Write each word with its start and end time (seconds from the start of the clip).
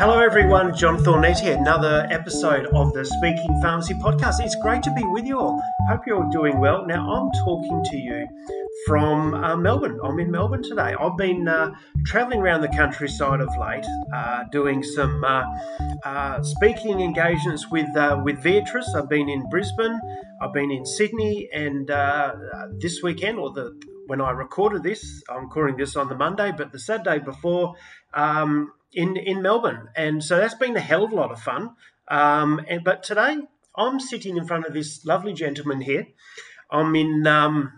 Hello, 0.00 0.18
everyone. 0.18 0.74
John 0.74 0.96
Thornett 1.04 1.40
here. 1.40 1.58
Another 1.58 2.08
episode 2.10 2.64
of 2.68 2.94
the 2.94 3.04
Speaking 3.04 3.60
Pharmacy 3.60 3.92
podcast. 3.92 4.40
It's 4.40 4.56
great 4.62 4.82
to 4.84 4.94
be 4.94 5.02
with 5.04 5.26
you 5.26 5.38
all. 5.38 5.62
Hope 5.90 6.06
you're 6.06 6.24
all 6.24 6.30
doing 6.30 6.58
well. 6.58 6.86
Now, 6.86 7.06
I'm 7.06 7.30
talking 7.44 7.84
to 7.84 7.96
you 7.98 8.26
from 8.86 9.34
uh, 9.34 9.58
Melbourne. 9.58 10.00
I'm 10.02 10.18
in 10.18 10.30
Melbourne 10.30 10.62
today. 10.62 10.94
I've 10.98 11.18
been 11.18 11.46
uh, 11.46 11.74
travelling 12.06 12.40
around 12.40 12.62
the 12.62 12.68
countryside 12.68 13.42
of 13.42 13.50
late, 13.58 13.84
uh, 14.14 14.44
doing 14.50 14.82
some 14.82 15.22
uh, 15.22 15.44
uh, 16.06 16.42
speaking 16.44 17.02
engagements 17.02 17.70
with 17.70 17.94
uh, 17.94 18.22
with 18.24 18.42
Beatrice. 18.42 18.88
I've 18.96 19.10
been 19.10 19.28
in 19.28 19.50
Brisbane. 19.50 20.00
I've 20.40 20.54
been 20.54 20.70
in 20.70 20.86
Sydney, 20.86 21.50
and 21.52 21.88
this 22.80 23.02
weekend, 23.02 23.38
or 23.38 23.52
the 23.52 23.78
when 24.06 24.22
I 24.22 24.30
recorded 24.30 24.82
this, 24.82 25.22
I'm 25.28 25.44
recording 25.44 25.76
this 25.76 25.94
on 25.94 26.08
the 26.08 26.16
Monday, 26.16 26.54
but 26.56 26.72
the 26.72 26.78
Saturday 26.78 27.18
before. 27.18 27.74
Um, 28.14 28.72
in 28.92 29.16
in 29.16 29.42
Melbourne, 29.42 29.88
and 29.96 30.22
so 30.22 30.36
that's 30.36 30.54
been 30.54 30.76
a 30.76 30.80
hell 30.80 31.04
of 31.04 31.12
a 31.12 31.16
lot 31.16 31.30
of 31.30 31.40
fun. 31.40 31.70
Um, 32.08 32.60
and, 32.68 32.82
but 32.82 33.02
today 33.02 33.38
I'm 33.76 34.00
sitting 34.00 34.36
in 34.36 34.46
front 34.46 34.66
of 34.66 34.74
this 34.74 35.04
lovely 35.04 35.32
gentleman 35.32 35.80
here. 35.80 36.08
I'm 36.70 36.94
in 36.96 37.26
um, 37.26 37.72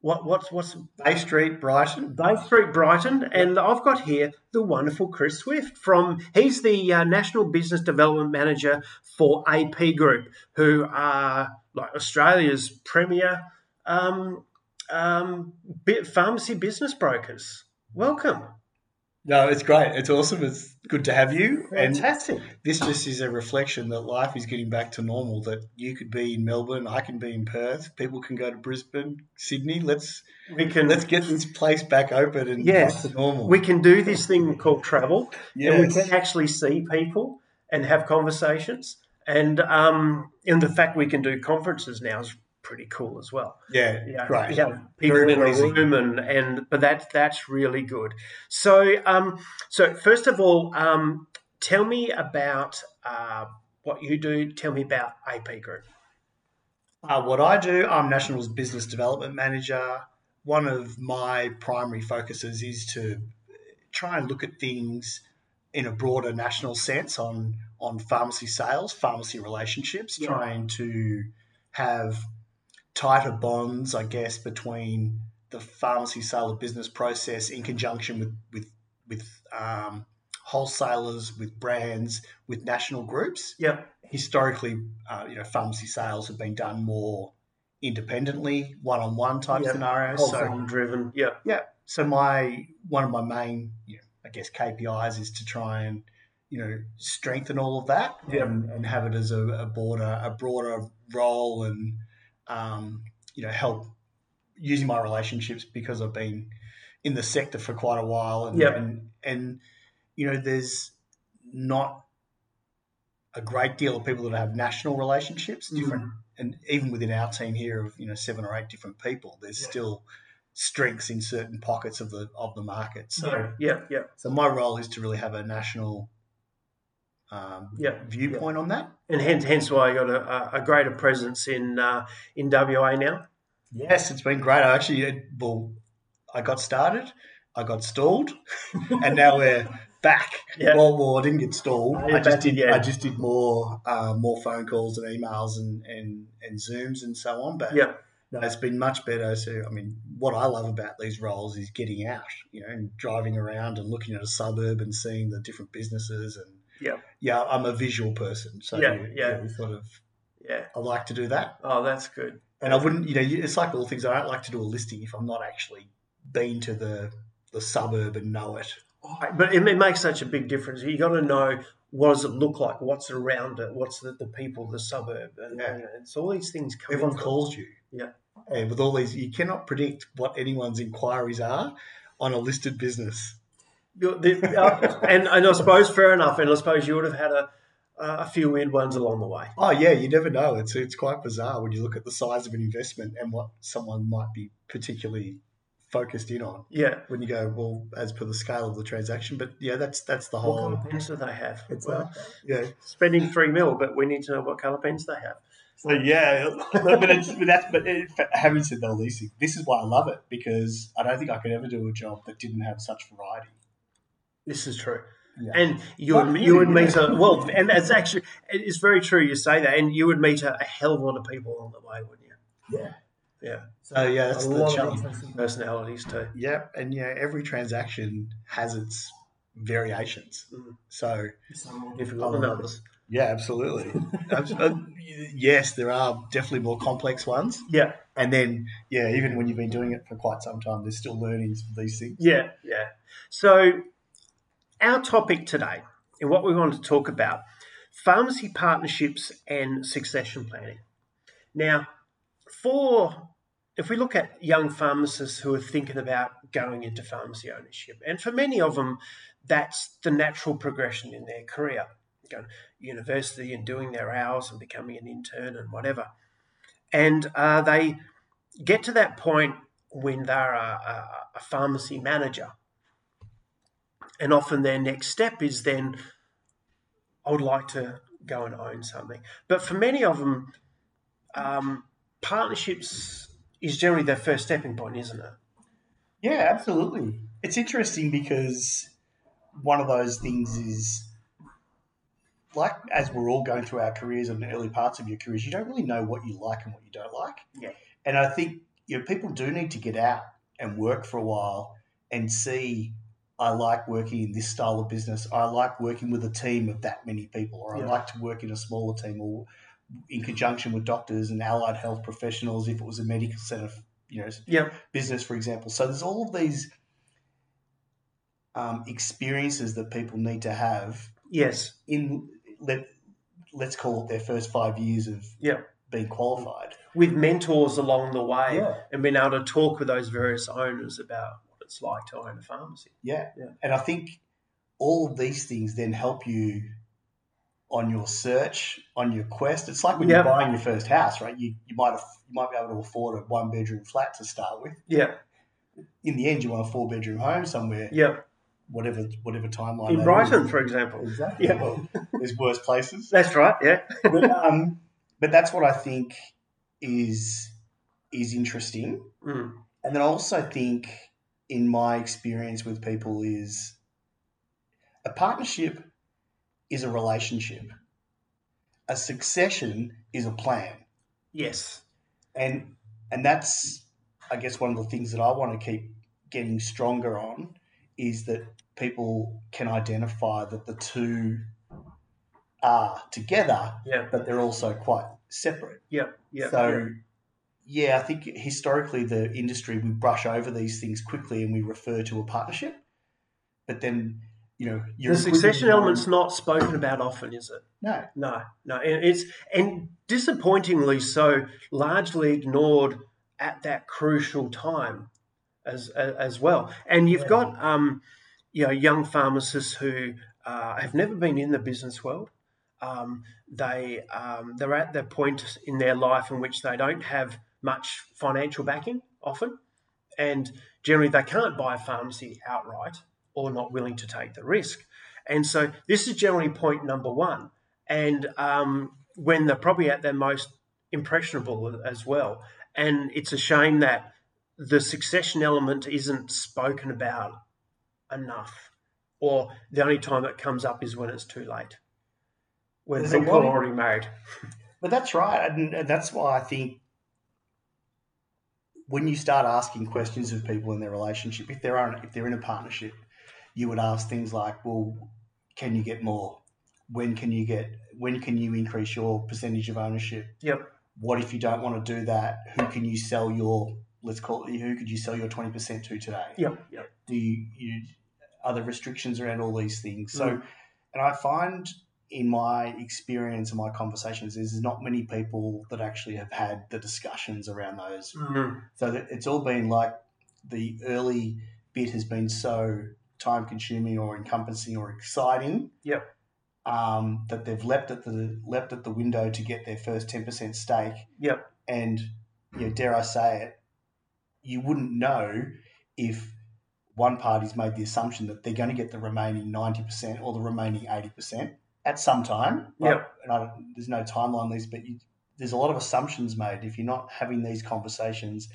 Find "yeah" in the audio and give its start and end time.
43.70-44.02, 44.08-44.26, 44.56-44.78, 70.18-70.28, 83.58-83.82, 91.14-91.30, 91.44-91.60, 119.60-119.68, 123.58-123.72, 123.72-123.80, 123.90-124.02, 140.56-140.76, 142.56-142.74, 147.74-147.94, 156.80-156.96, 157.20-157.42, 158.80-158.94, 159.14-159.42, 159.42-159.46, 160.46-160.64, 175.60-175.76, 177.92-178.10, 189.70-189.92, 196.70-197.00, 199.60-199.76, 202.44-202.66, 205.92-206.48, 215.40-215.52, 222.78-222.92, 223.42-223.60, 224.06-224.28, 226.36-226.66, 226.94-227.12, 233.08-233.24, 237.70-237.92, 238.90-239.10, 242.18-242.48, 242.64-242.86, 286.22-286.48, 297.60-297.70, 307.76-307.84, 325.40-325.60, 328.58-328.82, 333.02-333.28, 333.36-333.46, 340.08-340.16, 344.86-345.14, 347.92-348.16, 351.46-351.54, 353.62-353.80, 383.86-384.08, 385.90-386.08, 386.32-386.50, 386.68-386.88, 407.22-407.28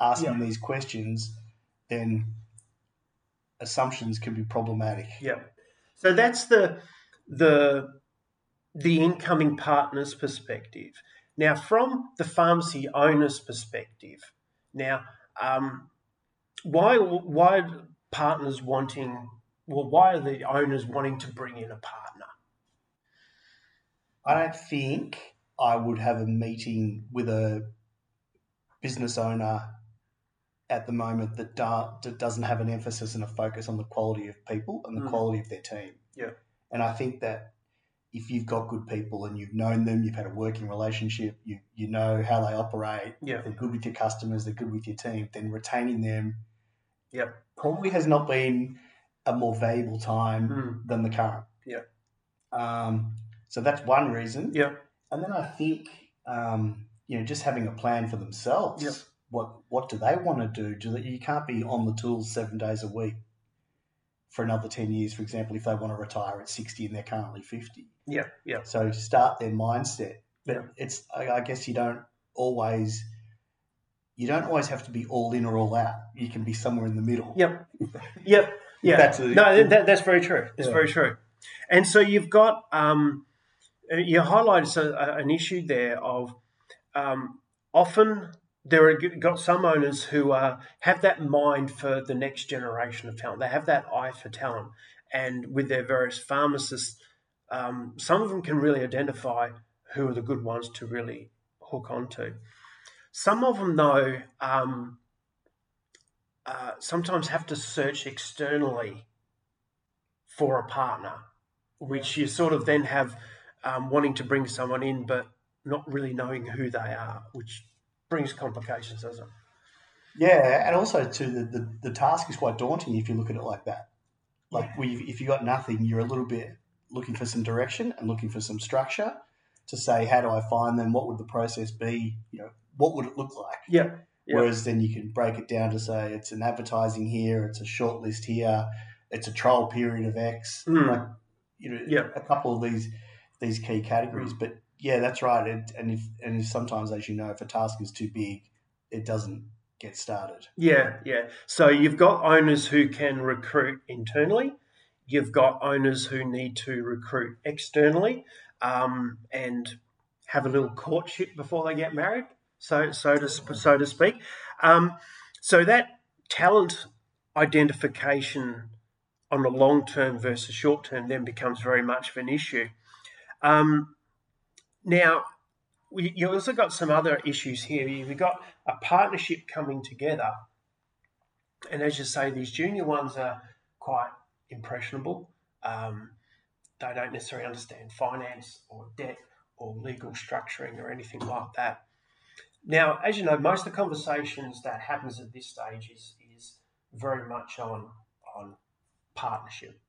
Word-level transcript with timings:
asking 0.00 0.38
these 0.38 0.58
questions, 0.58 1.34
then 1.88 2.26
assumptions 3.60 4.18
can 4.18 4.34
be 4.34 4.42
problematic. 4.42 5.06
Yeah. 5.20 5.40
So 5.96 6.12
that's 6.12 6.44
the 6.46 6.78
the 7.28 7.88
the 8.74 9.00
incoming 9.00 9.56
partner's 9.56 10.14
perspective. 10.14 10.92
Now, 11.36 11.54
from 11.54 12.10
the 12.18 12.24
pharmacy 12.24 12.88
owner's 12.94 13.38
perspective, 13.38 14.20
now 14.72 15.02
um, 15.40 15.88
why 16.62 16.96
why 16.98 17.62
partners 18.10 18.62
wanting? 18.62 19.28
Well, 19.66 19.88
why 19.88 20.14
are 20.14 20.20
the 20.20 20.44
owners 20.44 20.86
wanting 20.86 21.18
to 21.20 21.28
bring 21.28 21.56
in 21.56 21.70
a 21.70 21.76
partner? 21.76 22.09
I 24.30 24.42
don't 24.44 24.54
think 24.56 25.18
I 25.58 25.76
would 25.76 25.98
have 25.98 26.20
a 26.20 26.26
meeting 26.26 27.06
with 27.10 27.28
a 27.28 27.68
business 28.80 29.18
owner 29.18 29.62
at 30.70 30.86
the 30.86 30.92
moment 30.92 31.36
that, 31.36 31.56
do, 31.56 31.64
that 32.08 32.18
doesn't 32.18 32.44
have 32.44 32.60
an 32.60 32.70
emphasis 32.70 33.14
and 33.16 33.24
a 33.24 33.26
focus 33.26 33.68
on 33.68 33.76
the 33.76 33.82
quality 33.84 34.28
of 34.28 34.44
people 34.46 34.82
and 34.84 34.96
the 34.96 35.00
Mm. 35.02 35.08
quality 35.08 35.40
of 35.40 35.48
their 35.48 35.60
team. 35.60 35.94
Yeah. 36.14 36.30
And 36.70 36.80
I 36.82 36.92
think 36.92 37.20
that 37.20 37.54
if 38.12 38.30
you've 38.30 38.46
got 38.46 38.68
good 38.68 38.86
people 38.86 39.24
and 39.24 39.36
you've 39.36 39.52
known 39.52 39.84
them, 39.84 40.04
you've 40.04 40.14
had 40.14 40.26
a 40.26 40.30
working 40.30 40.68
relationship, 40.68 41.36
you 41.44 41.58
you 41.74 41.88
know 41.88 42.22
how 42.22 42.40
they 42.46 42.54
operate, 42.54 43.14
Yeah. 43.20 43.42
they're 43.42 43.52
good 43.52 43.72
with 43.72 43.84
your 43.84 43.94
customers, 43.94 44.44
they're 44.44 44.54
good 44.54 44.70
with 44.70 44.86
your 44.86 44.96
team, 44.96 45.28
then 45.32 45.50
retaining 45.50 46.00
them 46.02 46.36
Yep. 47.10 47.34
probably 47.56 47.90
has 47.90 48.06
not 48.06 48.28
been 48.28 48.78
a 49.26 49.34
more 49.34 49.54
valuable 49.56 49.98
time 49.98 50.48
Mm. 50.48 50.86
than 50.86 51.02
the 51.02 51.10
current. 51.10 51.44
Yeah. 51.66 51.82
Um, 52.52 53.16
so 53.50 53.60
that's 53.60 53.82
one 53.82 54.10
reason. 54.12 54.52
Yeah. 54.54 54.72
And 55.12 55.22
then 55.22 55.32
I 55.32 55.44
think 55.46 55.88
um, 56.26 56.86
you 57.06 57.18
know 57.18 57.24
just 57.26 57.42
having 57.42 57.66
a 57.68 57.72
plan 57.72 58.08
for 58.08 58.16
themselves. 58.16 58.82
Yep. 58.82 58.94
What 59.30 59.52
what 59.68 59.88
do 59.90 59.98
they 59.98 60.16
want 60.16 60.38
to 60.40 60.48
do? 60.62 60.74
Do 60.74 60.90
they, 60.92 61.00
you 61.02 61.18
can't 61.18 61.46
be 61.46 61.62
on 61.62 61.84
the 61.84 61.92
tools 61.92 62.32
seven 62.32 62.56
days 62.58 62.82
a 62.82 62.88
week 62.88 63.14
for 64.30 64.44
another 64.44 64.68
ten 64.68 64.92
years, 64.92 65.12
for 65.12 65.22
example, 65.22 65.56
if 65.56 65.64
they 65.64 65.74
want 65.74 65.92
to 65.92 65.96
retire 65.96 66.40
at 66.40 66.48
sixty 66.48 66.86
and 66.86 66.94
they're 66.94 67.02
currently 67.02 67.42
fifty. 67.42 67.86
Yeah. 68.06 68.26
Yeah. 68.44 68.62
So 68.64 68.90
start 68.92 69.38
their 69.38 69.50
mindset. 69.52 70.16
But 70.46 70.54
Yeah. 70.56 70.62
it's 70.76 71.02
I 71.14 71.28
I 71.28 71.40
guess 71.42 71.68
you 71.68 71.74
don't 71.74 72.00
always 72.34 73.04
you 74.16 74.26
don't 74.26 74.44
always 74.44 74.68
have 74.68 74.84
to 74.84 74.90
be 74.90 75.06
all 75.06 75.32
in 75.32 75.44
or 75.44 75.56
all 75.56 75.74
out. 75.74 75.94
You 76.14 76.28
can 76.28 76.42
be 76.44 76.52
somewhere 76.52 76.86
in 76.86 76.94
the 76.96 77.02
middle. 77.02 77.34
Yep. 77.36 77.66
Yep. 78.24 78.52
Yeah. 78.82 78.96
That's 78.96 79.18
a- 79.18 79.28
no, 79.28 79.62
that, 79.64 79.84
that's 79.84 80.00
very 80.00 80.22
true. 80.22 80.48
It's 80.56 80.66
Yeah. 80.66 80.72
very 80.72 80.88
true. 80.88 81.16
And 81.68 81.86
so 81.86 82.00
you've 82.00 82.30
got 82.30 82.62
um, 82.72 83.26
you 83.90 84.20
highlighted 84.20 84.94
uh, 84.94 85.16
an 85.18 85.30
issue 85.30 85.66
there 85.66 86.02
of 86.02 86.34
um, 86.94 87.40
often 87.74 88.30
there 88.64 88.88
are 88.88 88.94
got 88.94 89.40
some 89.40 89.64
owners 89.64 90.04
who 90.04 90.32
uh, 90.32 90.58
have 90.80 91.00
that 91.00 91.22
mind 91.22 91.70
for 91.70 92.02
the 92.02 92.14
next 92.14 92.44
generation 92.44 93.08
of 93.08 93.16
talent. 93.16 93.40
They 93.40 93.48
have 93.48 93.66
that 93.66 93.86
eye 93.94 94.12
for 94.12 94.28
talent, 94.28 94.68
and 95.12 95.52
with 95.52 95.68
their 95.68 95.84
various 95.84 96.18
pharmacists, 96.18 97.00
um, 97.50 97.94
some 97.96 98.22
of 98.22 98.28
them 98.28 98.42
can 98.42 98.58
really 98.58 98.82
identify 98.82 99.50
who 99.94 100.08
are 100.08 100.14
the 100.14 100.22
good 100.22 100.44
ones 100.44 100.68
to 100.74 100.86
really 100.86 101.30
hook 101.60 101.90
onto. 101.90 102.34
Some 103.12 103.42
of 103.42 103.58
them, 103.58 103.74
though, 103.74 104.20
um, 104.40 104.98
uh, 106.46 106.72
sometimes 106.78 107.28
have 107.28 107.46
to 107.46 107.56
search 107.56 108.06
externally 108.06 109.06
for 110.28 110.58
a 110.60 110.66
partner, 110.66 111.14
which 111.78 112.16
you 112.16 112.26
sort 112.26 112.52
of 112.52 112.66
then 112.66 112.84
have 112.84 113.16
um, 113.64 113.90
wanting 113.90 114.14
to 114.14 114.24
bring 114.24 114.46
someone 114.46 114.82
in, 114.82 115.06
but 115.06 115.26
not 115.64 115.90
really 115.90 116.14
knowing 116.14 116.46
who 116.46 116.70
they 116.70 116.78
are, 116.78 117.22
which 117.32 117.66
brings 118.08 118.32
complications, 118.32 119.02
doesn't 119.02 119.24
it? 119.24 119.30
Yeah, 120.18 120.66
and 120.66 120.74
also 120.74 121.04
too 121.08 121.30
the, 121.30 121.44
the, 121.44 121.68
the 121.82 121.90
task 121.92 122.28
is 122.30 122.36
quite 122.36 122.58
daunting 122.58 122.96
if 122.96 123.08
you 123.08 123.14
look 123.14 123.30
at 123.30 123.36
it 123.36 123.42
like 123.42 123.64
that. 123.66 123.88
Like 124.50 124.76
we, 124.76 124.94
if 125.08 125.20
you 125.20 125.26
got 125.26 125.44
nothing, 125.44 125.84
you're 125.84 126.00
a 126.00 126.04
little 126.04 126.26
bit 126.26 126.56
looking 126.90 127.14
for 127.14 127.24
some 127.24 127.44
direction 127.44 127.94
and 127.98 128.08
looking 128.08 128.28
for 128.28 128.40
some 128.40 128.58
structure 128.58 129.14
to 129.68 129.76
say, 129.76 130.04
how 130.06 130.20
do 130.20 130.28
I 130.28 130.40
find 130.50 130.76
them? 130.76 130.92
What 130.92 131.06
would 131.06 131.18
the 131.18 131.24
process 131.24 131.70
be? 131.70 132.16
You 132.32 132.40
know, 132.40 132.50
what 132.76 132.96
would 132.96 133.06
it 133.06 133.16
look 133.16 133.36
like? 133.36 133.58
Yeah. 133.68 133.90
Yeah. 134.26 134.36
Whereas 134.36 134.64
then 134.64 134.80
you 134.80 134.92
can 134.92 135.10
break 135.12 135.38
it 135.38 135.46
down 135.46 135.70
to 135.70 135.78
say 135.78 136.12
it's 136.12 136.32
an 136.32 136.42
advertising 136.42 137.08
here, 137.08 137.44
it's 137.46 137.60
a 137.60 137.64
short 137.64 138.02
list 138.02 138.24
here, 138.24 138.66
it's 139.10 139.28
a 139.28 139.32
trial 139.32 139.68
period 139.68 140.06
of 140.08 140.16
X, 140.16 140.64
Mm. 140.66 140.88
like 140.88 141.08
you 141.58 141.70
know, 141.70 141.80
Yeah. 141.86 142.08
a 142.16 142.20
couple 142.20 142.56
of 142.56 142.62
these 142.62 142.88
these 143.40 143.58
key 143.58 143.80
categories. 143.80 144.32
But 144.32 144.56
yeah, 144.78 145.00
that's 145.00 145.22
right. 145.22 145.48
And, 145.48 145.70
and 145.76 145.90
if 145.90 146.00
and 146.22 146.40
if 146.40 146.46
sometimes, 146.46 146.92
as 146.92 147.08
you 147.08 147.14
know, 147.14 147.30
if 147.30 147.40
a 147.40 147.46
task 147.46 147.80
is 147.80 147.90
too 147.90 148.10
big, 148.12 148.42
it 148.90 149.04
doesn't 149.04 149.44
get 149.78 149.96
started. 149.96 150.48
Yeah, 150.56 150.96
yeah. 151.04 151.28
So 151.46 151.68
you've 151.68 151.96
got 151.96 152.22
owners 152.24 152.66
who 152.66 152.88
can 152.88 153.20
recruit 153.20 153.80
internally. 153.88 154.54
You've 155.06 155.32
got 155.32 155.58
owners 155.62 156.06
who 156.06 156.24
need 156.24 156.56
to 156.58 156.82
recruit 156.84 157.38
externally, 157.44 158.24
um, 158.62 159.18
and 159.32 159.68
have 160.26 160.46
a 160.46 160.48
little 160.48 160.70
courtship 160.70 161.34
before 161.34 161.64
they 161.64 161.74
get 161.74 161.94
married. 161.94 162.24
So, 162.58 162.92
so 162.92 163.16
to 163.16 163.28
so 163.28 163.78
to 163.78 163.86
speak. 163.86 164.16
Um, 164.62 164.94
so 165.40 165.64
that 165.64 166.00
talent 166.28 166.86
identification 167.36 168.64
on 169.30 169.42
the 169.42 169.48
long 169.48 169.86
term 169.86 170.18
versus 170.18 170.54
short 170.54 170.84
term 170.84 171.08
then 171.08 171.24
becomes 171.24 171.60
very 171.60 171.82
much 171.82 172.10
of 172.10 172.16
an 172.18 172.28
issue. 172.28 172.68
Um, 173.42 173.94
now, 174.84 175.24
we, 175.90 176.12
you 176.14 176.30
also 176.30 176.52
got 176.52 176.72
some 176.72 176.90
other 176.90 177.20
issues 177.24 177.64
here. 177.64 177.88
You've 177.88 178.16
got 178.16 178.40
a 178.66 178.76
partnership 178.76 179.48
coming 179.52 179.82
together, 179.82 180.30
and 181.70 181.82
as 181.82 181.98
you 181.98 182.04
say, 182.04 182.30
these 182.30 182.50
junior 182.50 182.84
ones 182.84 183.16
are 183.16 183.42
quite 183.78 184.10
impressionable. 184.50 185.30
Um, 185.62 186.10
they 186.80 186.92
don't 186.94 187.12
necessarily 187.12 187.46
understand 187.46 187.92
finance 187.92 188.60
or 188.68 188.86
debt 188.96 189.18
or 189.56 189.74
legal 189.76 190.12
structuring 190.12 190.78
or 190.78 190.90
anything 190.90 191.20
like 191.20 191.52
that. 191.56 191.82
Now, 192.64 192.98
as 193.04 193.18
you 193.18 193.24
know, 193.24 193.38
most 193.38 193.66
of 193.66 193.72
the 193.72 193.76
conversations 193.76 194.62
that 194.62 194.80
happens 194.80 195.20
at 195.20 195.32
this 195.32 195.46
stage 195.46 195.90
is 195.94 196.14
is 196.36 196.54
very 196.94 197.28
much 197.28 197.58
on 197.58 197.88
on 198.36 198.54
partnership, 199.14 199.80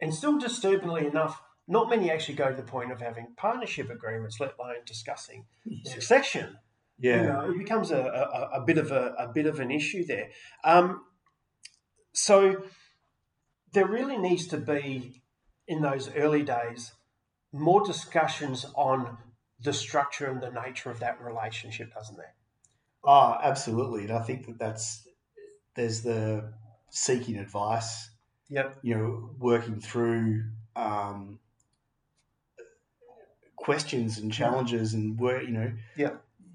and 0.00 0.14
still 0.14 0.38
disturbingly 0.38 1.06
enough, 1.06 1.42
not 1.70 1.88
many 1.88 2.10
actually 2.10 2.34
go 2.34 2.50
to 2.50 2.56
the 2.56 2.64
point 2.64 2.90
of 2.90 3.00
having 3.00 3.28
partnership 3.36 3.90
agreements, 3.90 4.40
let 4.40 4.54
alone 4.58 4.74
discussing 4.84 5.46
succession. 5.84 6.58
You 6.98 7.16
know, 7.16 7.50
it 7.50 7.56
becomes 7.56 7.90
a, 7.92 7.98
a, 7.98 8.60
a 8.60 8.64
bit 8.66 8.76
of 8.76 8.90
a, 8.90 9.14
a 9.18 9.28
bit 9.28 9.46
of 9.46 9.60
an 9.60 9.70
issue 9.70 10.04
there. 10.04 10.28
Um, 10.64 11.02
so 12.12 12.64
there 13.72 13.86
really 13.86 14.18
needs 14.18 14.48
to 14.48 14.58
be 14.58 15.22
in 15.66 15.80
those 15.80 16.10
early 16.14 16.42
days 16.42 16.92
more 17.52 17.84
discussions 17.86 18.66
on 18.74 19.16
the 19.60 19.72
structure 19.72 20.26
and 20.26 20.42
the 20.42 20.50
nature 20.50 20.90
of 20.90 21.00
that 21.00 21.20
relationship, 21.22 21.94
doesn't 21.94 22.16
there? 22.16 22.34
Oh, 23.04 23.36
absolutely. 23.42 24.02
And 24.02 24.12
I 24.12 24.22
think 24.22 24.46
that 24.46 24.58
that's 24.58 25.06
there's 25.74 26.02
the 26.02 26.52
seeking 26.90 27.36
advice, 27.36 28.10
Yep. 28.48 28.78
you 28.82 28.94
know, 28.96 29.30
working 29.38 29.80
through 29.80 30.42
um, 30.74 31.38
questions 33.70 34.18
and 34.18 34.32
challenges 34.32 34.94
and 34.94 35.18
work, 35.18 35.42
you 35.42 35.50
know. 35.52 35.72
Yeah. 35.96 36.10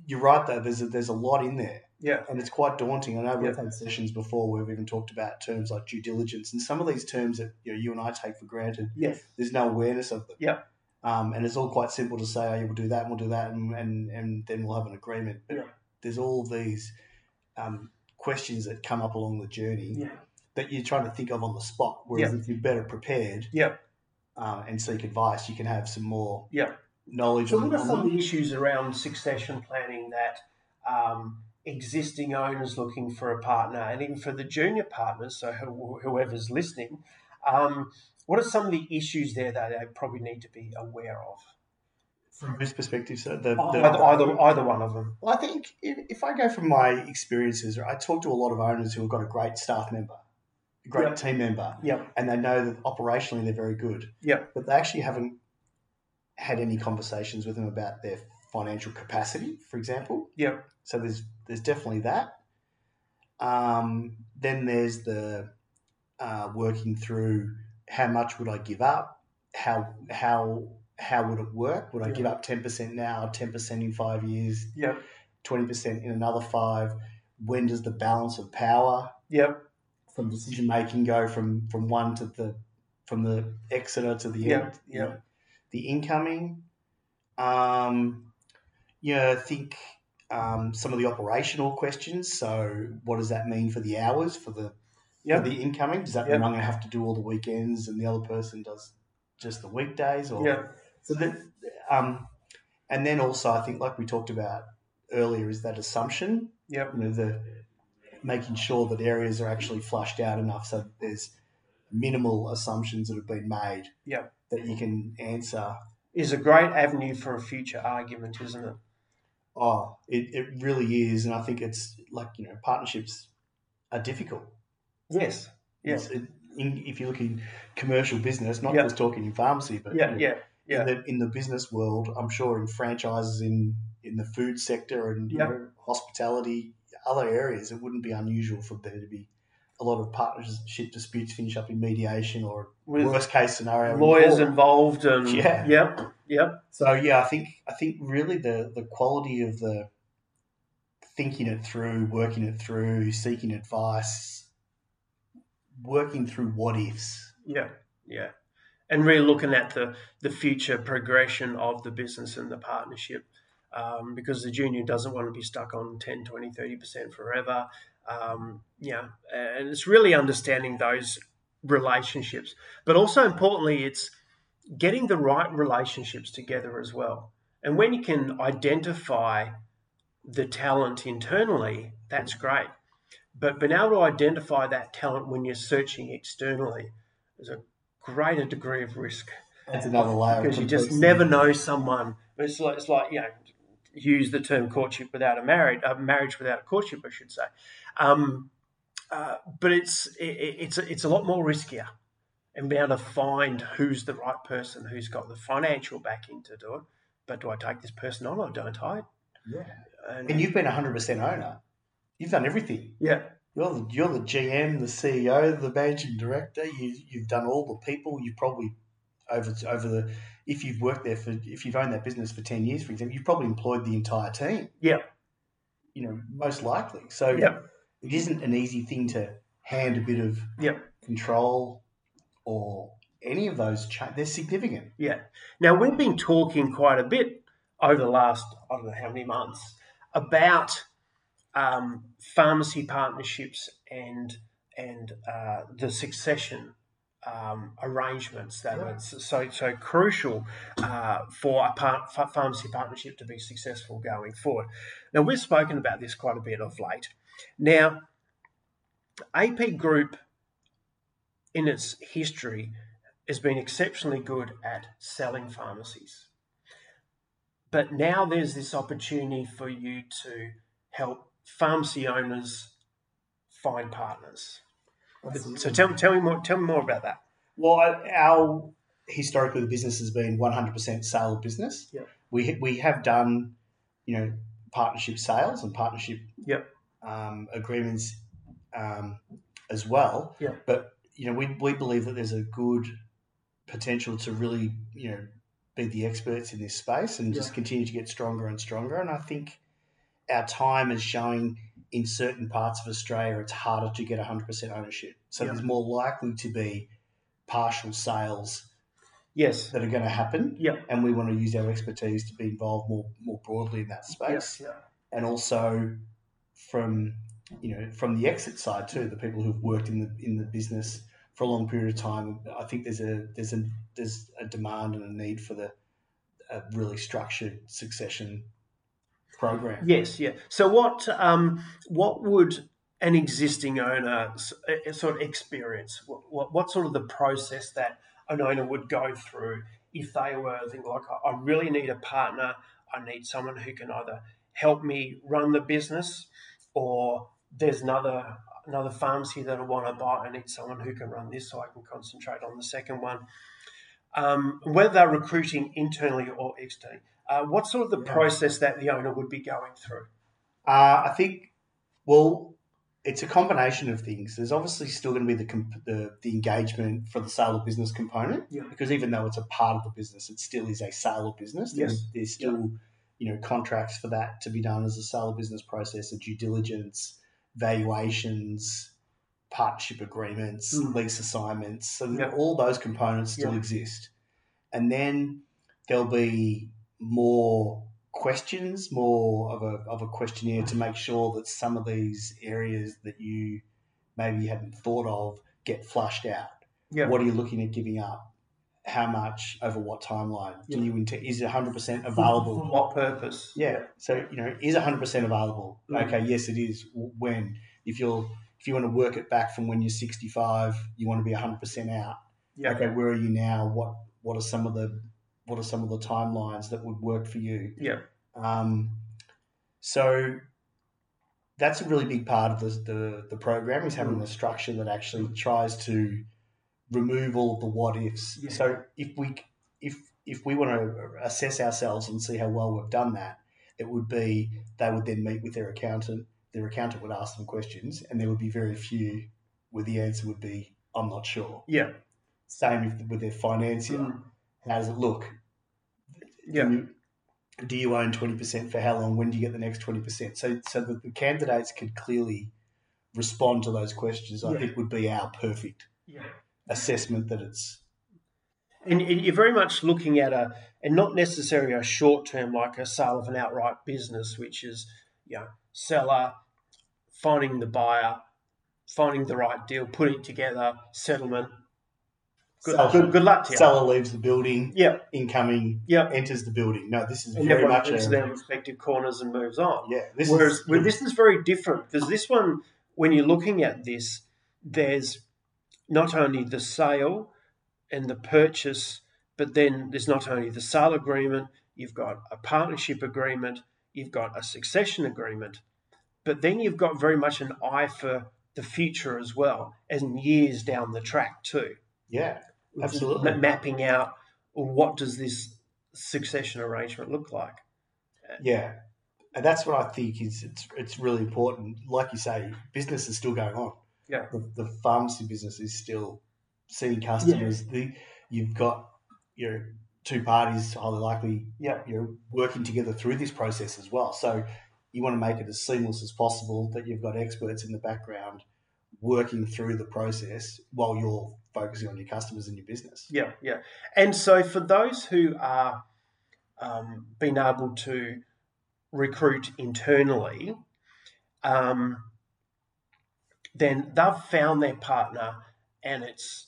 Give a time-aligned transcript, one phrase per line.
[0.06, 0.60] You're right though.
[0.60, 2.24] There's a, there's a lot in there, Yeah.
[2.30, 3.18] and it's quite daunting.
[3.18, 3.64] I know we've Yeah.
[3.64, 6.88] had sessions before where we've even talked about terms like due diligence, and some of
[6.88, 8.90] these terms that you know you and I take for granted.
[8.96, 9.20] Yes.
[9.38, 10.38] There's no awareness of them.
[10.40, 10.60] Yeah.
[11.04, 13.20] Um, and it's all quite simple to say, oh, yeah, we'll do that and we'll
[13.20, 15.42] do that, and, and, and then we'll have an agreement.
[15.48, 15.64] But Yeah.
[16.02, 16.92] there's all these
[17.58, 20.10] um, questions that come up along the journey Yeah.
[20.56, 22.04] that you're trying to think of on the spot.
[22.08, 23.76] Whereas if you're better prepared Yeah.
[24.36, 26.74] um, and seek advice, you can have some more Yeah.
[27.08, 30.40] Knowledge So what are some of the issues around succession planning that
[30.90, 36.00] um, existing owners looking for a partner, and even for the junior partners, so who,
[36.04, 37.04] whoever's listening,
[37.50, 37.92] um,
[38.26, 41.40] what are some of the issues there that they probably need to be aware of?
[42.36, 43.18] from whose perspective?
[43.18, 45.18] So the, the, Either, either, either one of them.
[45.22, 48.52] Well, I think if, if I go from my experiences, I talk to a lot
[48.52, 50.16] of owners who have got a great staff member,
[50.86, 51.16] a great Yep.
[51.16, 52.12] team member, Yep.
[52.18, 54.12] and they know that operationally they're very good.
[54.22, 54.52] Yep.
[54.54, 55.38] But they actually haven't
[56.36, 58.20] had any conversations with them about their
[58.52, 60.30] financial capacity, for example.
[60.36, 60.66] Yep.
[60.84, 62.40] So there's there's definitely that.
[63.40, 65.50] Um, then there's the
[66.20, 67.56] uh, working through
[67.90, 69.22] how much would I give up?
[69.54, 71.94] How how how would it work?
[71.94, 75.02] Would I give up ten percent now, ten percent in five years, Yep.
[75.44, 76.94] twenty percent in another five?
[77.44, 79.62] When does the balance of power Yep.
[80.16, 82.56] from decision making go from from one to the
[83.06, 84.80] from the exeter to the Yeah, end?
[84.88, 85.16] yeah.
[85.76, 86.64] The incoming.
[87.38, 88.32] Um,
[89.02, 89.76] yeah, I think
[90.32, 92.32] um, some of the operational questions.
[92.32, 94.72] So, what does that mean for the hours for the
[95.26, 95.44] Yep.
[95.44, 96.00] for the incoming?
[96.06, 96.36] Does that Yep.
[96.36, 98.94] mean I'm going to have to do all the weekends and the other person does
[99.38, 100.32] just the weekdays?
[100.32, 100.68] Or Yeah.
[101.02, 101.42] so that,
[101.90, 102.26] um,
[102.90, 104.64] and then also I think like we talked about
[105.12, 106.52] earlier is that assumption.
[106.70, 106.94] Yep.
[106.94, 107.42] You know the
[108.24, 111.32] making sure that areas are actually flushed out enough so that there's
[111.92, 114.28] minimal assumptions that have been made Yeah.
[114.52, 115.76] That you can answer.
[116.14, 118.76] Is a great avenue for a future argument, isn't it?
[119.56, 121.26] Oh, it, it really is.
[121.26, 123.28] And I think it's like, you know, partnerships
[123.92, 124.44] are difficult.
[125.10, 125.50] Yes.
[125.84, 126.10] Yes.
[126.10, 126.24] it,
[126.58, 127.42] in, if you look in
[127.76, 128.84] commercial business, not Yeah.
[128.84, 130.34] just talking in pharmacy, but Yeah, you know, yeah,
[130.68, 130.80] yeah.
[130.82, 135.12] in the in the business world, I'm sure in franchises in in the food sector
[135.12, 136.74] and you know, hospitality,
[137.06, 139.28] other areas, it wouldn't be unusual for there to be
[139.80, 144.40] a lot of partnership disputes finish up in mediation or With worst case scenario lawyers
[144.40, 145.66] involved and Yeah.
[145.66, 146.64] yep, yep.
[146.72, 149.90] So yeah, I think I think really the the quality of the
[151.16, 154.46] thinking it through, working it through, seeking advice,
[155.82, 157.34] working through what ifs.
[157.46, 157.70] Yeah,
[158.08, 158.30] yeah.
[158.90, 163.26] And really looking at the, the future progression of the business and the partnership
[163.74, 167.66] um, because the junior doesn't want to be stuck on 10, 20, 30% forever.
[168.08, 171.18] Um, yeah, and it's really understanding those
[171.66, 172.56] relationships.
[172.86, 174.12] But also importantly, it's
[174.78, 177.32] getting the right relationships together as well.
[177.64, 179.50] And when you can identify
[180.24, 182.68] the talent internally, that's great.
[183.38, 186.92] But being able to identify that talent when you're searching externally
[187.38, 187.62] is a
[188.02, 189.30] greater degree of risk
[189.72, 190.42] That's another layer.
[190.42, 192.16] because you just never know someone.
[192.38, 193.28] It's like, it's like you know,
[193.94, 197.44] use the term courtship without a marriage, uh, marriage without a courtship, I should say.
[197.98, 198.52] Um,
[199.12, 201.88] uh, but it's it, it's it's a lot more riskier,
[202.56, 206.58] and being able to find who's the right person, who's got the financial backing to
[206.58, 206.82] do it.
[207.28, 209.02] But do I take this person on or don't I?
[209.52, 209.64] Yeah.
[210.10, 211.60] And, And you've been 100% owner.
[212.20, 212.94] You've done everything.
[213.00, 213.24] yeah,
[213.56, 216.64] You're the, you're the GM, the CEO, the managing director.
[216.66, 218.20] You, you've done all the people.
[218.22, 218.76] You've probably
[219.32, 220.12] over over the
[220.46, 223.16] if you've worked there for if you've owned that business for ten years, for example,
[223.16, 224.70] you've probably employed the entire team.
[224.80, 225.00] Yeah.
[225.96, 227.02] You know, most likely.
[227.10, 227.58] So yeah,
[228.06, 229.30] it isn't an easy thing to
[229.62, 230.78] hand a bit of yeah.
[231.04, 231.82] control
[232.46, 232.92] or
[233.24, 233.88] any of those.
[233.88, 234.92] Cha- they're significant.
[234.98, 235.22] Yeah.
[235.60, 237.42] Now we've been talking quite a bit
[237.82, 239.76] over the last I don't know how many months
[240.14, 240.84] about
[241.56, 244.38] um, pharmacy partnerships and
[244.78, 246.74] and uh, the succession
[247.26, 250.46] um, arrangements that are so so crucial
[250.78, 254.68] uh, for a pharmacy partnership to be successful going forward.
[255.14, 257.10] Now we've spoken about this quite a bit of late.
[257.58, 258.02] Now,
[259.34, 260.18] AP Group,
[261.54, 262.74] in its history,
[263.28, 266.28] has been exceptionally good at selling pharmacies.
[267.72, 270.52] But now there's this opportunity for you to
[270.92, 272.72] help pharmacy owners
[273.50, 274.62] find partners.
[275.56, 276.40] So tell, tell me more.
[276.42, 277.22] Tell me more about that.
[277.58, 277.80] Well,
[278.14, 278.70] our
[279.08, 281.90] historically the business has been 100% sale business.
[281.92, 282.08] Yep.
[282.32, 283.56] We we have done,
[284.06, 284.34] you know,
[284.72, 286.68] partnership sales and partnership Yep.
[287.06, 288.16] Um, agreements
[288.76, 289.20] um,
[289.70, 290.36] as well.
[290.40, 290.64] Yep.
[290.66, 292.86] But you know, we we believe that there's a good
[293.68, 295.28] potential to really, you know,
[295.76, 298.96] be the experts in this space and just continue to get stronger and stronger.
[298.98, 299.60] And I think
[300.30, 301.58] our time is showing
[301.92, 305.16] in certain parts of Australia it's harder to get 100% ownership.
[305.30, 305.52] So Yeah.
[305.52, 306.90] there's more likely to be
[307.48, 308.68] partial sales
[309.34, 309.70] Yes.
[309.72, 310.56] that are going to happen.
[310.60, 310.86] Yep.
[310.90, 314.06] And we want to use our expertise to be involved more more broadly in that
[314.06, 314.62] space.
[314.62, 314.74] Yeah.
[315.12, 315.98] And also
[316.56, 317.14] from
[317.62, 320.46] you know from the exit side too, the people who've worked in the in the
[320.46, 321.02] business
[321.34, 322.40] for a long period of time.
[322.58, 323.64] I think there's a there's a
[323.96, 325.72] there's a demand and a need for the
[326.50, 328.44] a really structured succession
[329.38, 329.88] program.
[329.88, 330.20] Yes.
[330.20, 330.32] Yeah.
[330.50, 332.68] So what um, what would
[333.02, 336.02] an existing owner uh, sort of experience?
[336.08, 339.64] What, what, what sort of the process that an owner would go through
[339.94, 342.56] if they were thinking like, I really need a partner.
[342.94, 344.22] I need someone who can either
[344.56, 346.28] help me run the business,
[346.74, 348.38] or there's another
[348.68, 350.26] another pharmacy that I want to buy.
[350.28, 353.20] I need someone who can run this, so I can concentrate on the second one.
[354.16, 358.14] Um, whether they're recruiting internally or externally, uh, what sort of the Yeah.
[358.14, 360.06] process that the owner would be going through?
[360.68, 361.52] Uh, I think,
[362.06, 362.56] well,
[363.04, 364.36] it's a combination of things.
[364.38, 367.66] There's obviously still going to be the, comp- the the engagement for the sale of
[367.66, 368.64] business component, Yeah.
[368.70, 371.38] because even though it's a part of the business, it still is a sale of
[371.38, 371.74] business.
[371.74, 372.12] There's, Yes.
[372.16, 372.72] there's still,
[373.18, 376.18] you know, contracts for that to be done as a sale of business process, a
[376.18, 377.18] due diligence,
[377.56, 378.92] valuations,
[379.52, 380.94] partnership agreements, Mm.
[380.96, 381.90] lease assignments.
[381.90, 382.32] So Yeah.
[382.32, 383.58] all those components still Yeah.
[383.58, 384.10] exist,
[384.74, 385.44] and then
[385.88, 391.78] there'll be more questions, more of a, of a questionnaire to make sure that some
[391.78, 393.62] of these areas that you
[394.18, 396.50] maybe hadn't thought of get flushed out.
[396.92, 397.08] Yeah.
[397.08, 398.34] What are you looking at giving up?
[398.86, 400.56] How much over what timeline?
[400.70, 402.60] Do you int- is it 100% available?
[402.60, 403.52] For what purpose?
[403.56, 403.80] Yeah.
[403.98, 405.82] So, you know, is 100% available?
[405.90, 406.06] Mm.
[406.06, 406.86] Okay, yes, it is.
[406.94, 407.58] When?
[407.86, 411.20] If you're if you want to work it back from when you're 65, you want
[411.20, 412.16] to be 100% out.
[412.58, 412.72] Yeah.
[412.74, 413.68] Okay, where are you now?
[413.74, 415.02] What what are some of the
[415.46, 417.74] what are some of the timelines that would work for you?
[417.80, 418.00] Yeah.
[418.36, 418.92] Um,
[419.82, 420.36] so
[421.58, 424.24] that's a really big part of the, the, the program is having Mm.
[424.24, 426.24] a structure that actually tries to
[426.96, 428.40] remove all the what ifs.
[428.42, 428.50] Yeah.
[428.50, 429.36] So if we
[429.82, 433.40] if if we want to assess ourselves and see how well we've done that,
[433.78, 436.26] it would be they would then meet with their accountant.
[436.54, 439.28] Their accountant would ask them questions, and there would be very few
[439.72, 441.64] where the answer would be I'm not sure.
[441.68, 441.92] Yeah.
[442.48, 443.98] Same with their financier.
[444.00, 444.22] Mm.
[444.66, 445.26] How does it look?
[446.48, 446.64] Yeah.
[446.66, 446.90] Do you,
[447.68, 449.18] do you own twenty percent for how long?
[449.18, 450.38] When do you get the next twenty percent?
[450.38, 452.52] So, so that the candidates could clearly
[453.16, 454.44] respond to those questions.
[454.44, 454.60] I Yeah.
[454.60, 456.24] think would be our perfect Yeah.
[456.70, 457.82] Assessment that it's
[458.86, 460.52] And, and you're very much looking at a,
[460.84, 464.86] and not necessarily a short term like a sale of an outright business, which is,
[465.26, 466.34] you know, seller
[467.12, 468.18] finding the buyer,
[468.88, 471.50] finding the right deal, putting it together, settlement.
[472.64, 473.58] Good, Seller- good, good luck to you.
[473.58, 476.10] seller leaves the building, Yeah, incoming yeah.
[476.12, 476.90] enters the building.
[476.90, 479.90] No, this is And very much moves their respective corners and moves on.
[479.92, 480.06] yeah.
[480.18, 482.62] This Whereas is well, this is very different because this one,
[482.96, 484.22] when you're looking at this,
[484.64, 485.20] there's
[485.88, 487.32] not only the sale
[487.92, 489.02] and the purchase,
[489.38, 493.60] but then there's not only the sale agreement, you've got a partnership agreement,
[493.94, 495.60] you've got a succession agreement,
[496.24, 500.64] but then you've got very much an eye for the future as well, and years
[500.64, 501.76] down the track too.
[502.10, 502.40] yeah.
[502.82, 503.32] Absolutely.
[503.32, 504.16] ma- mapping out
[504.52, 505.56] what does this
[505.94, 507.56] succession arrangement look like.
[508.42, 508.74] Yeah,
[509.34, 511.78] and that's what I think is it's it's really important.
[511.90, 513.74] Like you say, business is still going on.
[514.08, 514.26] Yeah.
[514.32, 516.22] the, the pharmacy business is still
[516.68, 517.66] seeing customers.
[517.66, 517.92] The
[518.30, 518.90] you've got
[519.36, 519.62] you know
[520.04, 521.80] two parties highly likely Yeah.
[521.88, 524.14] you know working together through this process as well.
[524.14, 524.44] So
[524.92, 526.72] you want to make it as seamless as possible.
[526.74, 528.44] That you've got experts in the background
[529.02, 533.08] working through the process while you're focusing on your customers and your business.
[533.10, 533.58] Yeah, yeah.
[533.96, 535.84] And so for those who are
[536.60, 538.22] um, being able to
[538.92, 540.56] recruit internally,
[541.44, 541.98] um,
[543.56, 545.38] then they've found their partner
[545.82, 546.48] and it's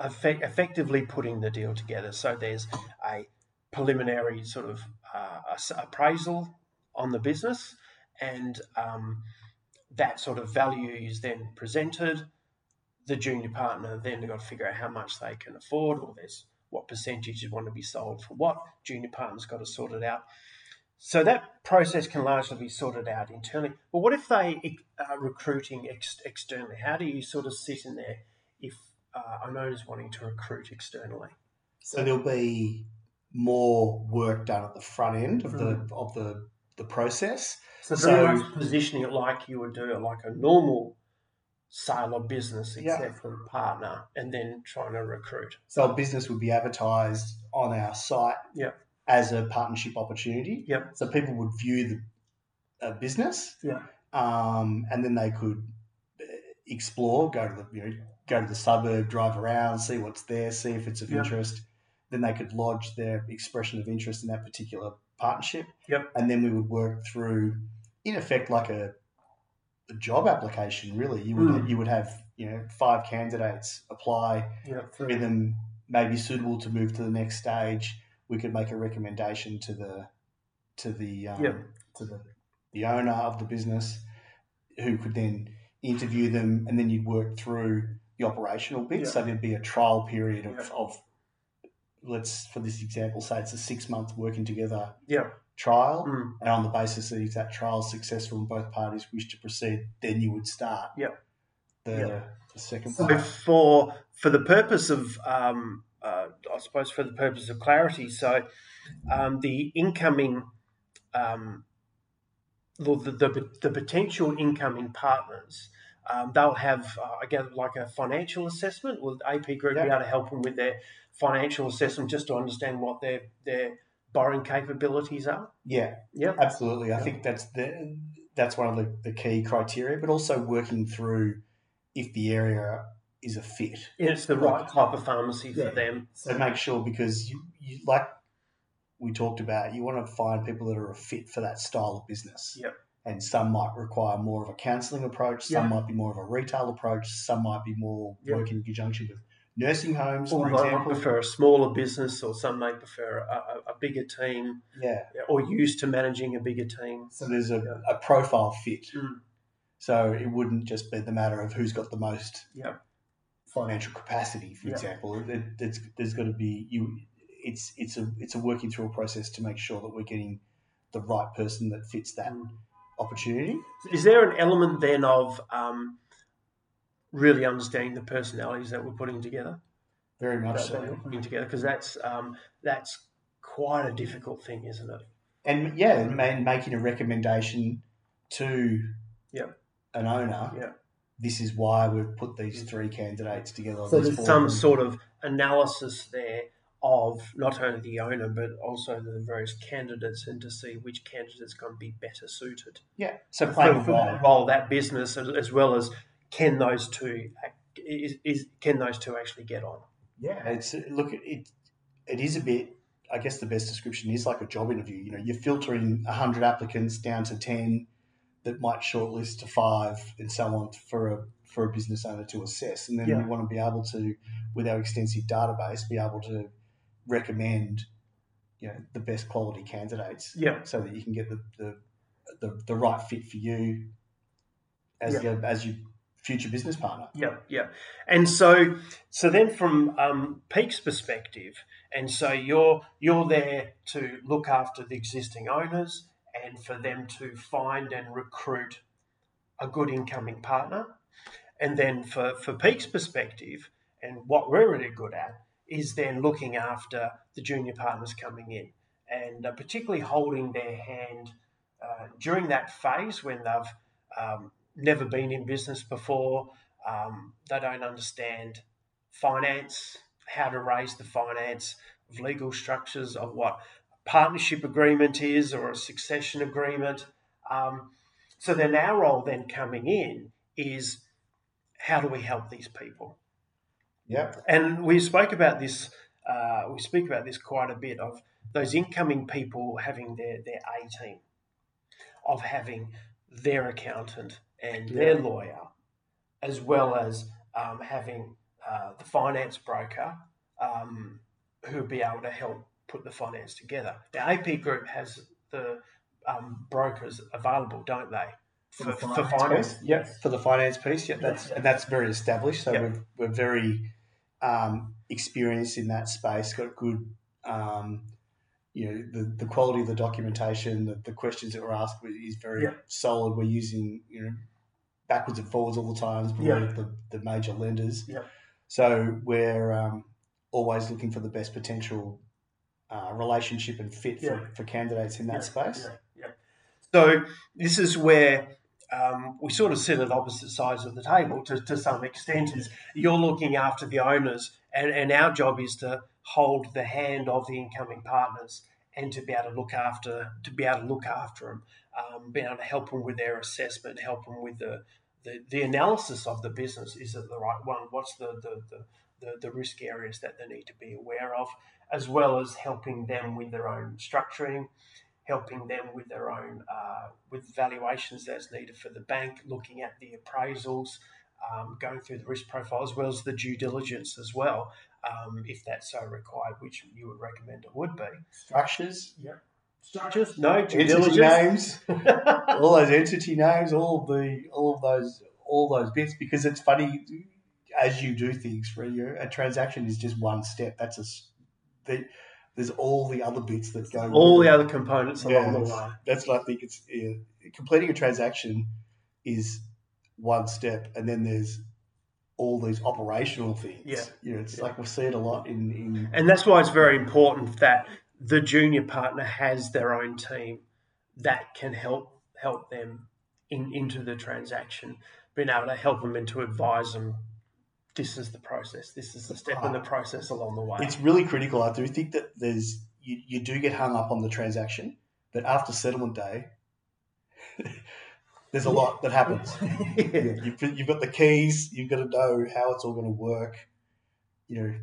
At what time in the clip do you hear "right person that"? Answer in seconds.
171.00-171.84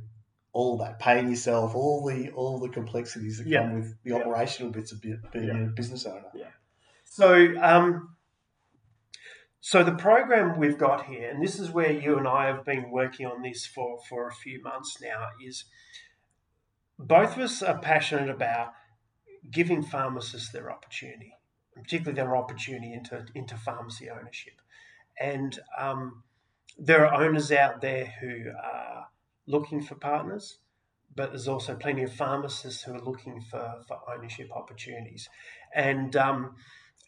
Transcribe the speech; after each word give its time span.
all 0.51 0.77
that 0.79 0.99
paying 0.99 1.29
yourself, 1.29 1.73
all 1.73 2.05
the 2.05 2.31
all 2.31 2.59
the 2.59 2.67
complexities 2.69 3.37
that 3.37 3.47
Yeah. 3.47 3.61
come 3.61 3.75
with 3.75 3.95
the 4.03 4.09
Yeah. 4.09 4.15
operational 4.17 4.73
bits 4.73 4.91
of 4.91 5.01
being 5.01 5.21
a 5.33 5.71
business 5.73 6.05
owner. 6.05 6.25
Yeah. 6.33 6.47
So, 7.05 7.53
um, 7.61 8.14
so 9.65 9.83
the 9.83 9.95
program 9.95 10.59
we've 10.59 10.77
got 10.77 11.07
here, 11.07 11.27
and 11.27 11.41
this 11.41 11.59
is 11.59 11.71
where 11.71 11.91
you 11.91 12.19
and 12.19 12.27
I 12.27 12.45
have 12.45 12.63
been 12.63 12.91
working 12.91 13.25
on 13.25 13.41
this 13.41 13.65
for, 13.65 13.97
for 14.07 14.27
a 14.27 14.31
few 14.31 14.61
months 14.61 14.97
now, 15.01 15.29
is 15.43 15.65
both 16.99 17.35
of 17.35 17.39
us 17.39 17.63
are 17.63 17.79
passionate 17.79 18.29
about 18.29 18.73
giving 19.49 19.81
pharmacists 19.81 20.51
their 20.51 20.71
opportunity, 20.71 21.33
particularly 21.73 22.15
their 22.15 22.37
opportunity 22.37 22.93
into, 22.93 23.25
into 23.33 23.57
pharmacy 23.57 24.07
ownership. 24.07 24.53
And 25.19 25.57
um, 25.79 26.21
there 26.77 27.03
are 27.07 27.23
owners 27.23 27.51
out 27.51 27.81
there 27.81 28.13
who 28.21 28.51
are 28.51 29.07
looking 29.47 29.81
for 29.81 29.95
partners, 29.95 30.59
but 31.15 31.31
there's 31.31 31.47
also 31.47 31.73
plenty 31.73 32.03
of 32.03 32.13
pharmacists 32.13 32.83
who 32.83 32.93
are 32.93 33.01
looking 33.01 33.41
for, 33.41 33.81
for 33.87 33.97
ownership 34.15 34.51
opportunities. 34.55 35.27
And, 35.73 36.15
um, 36.15 36.53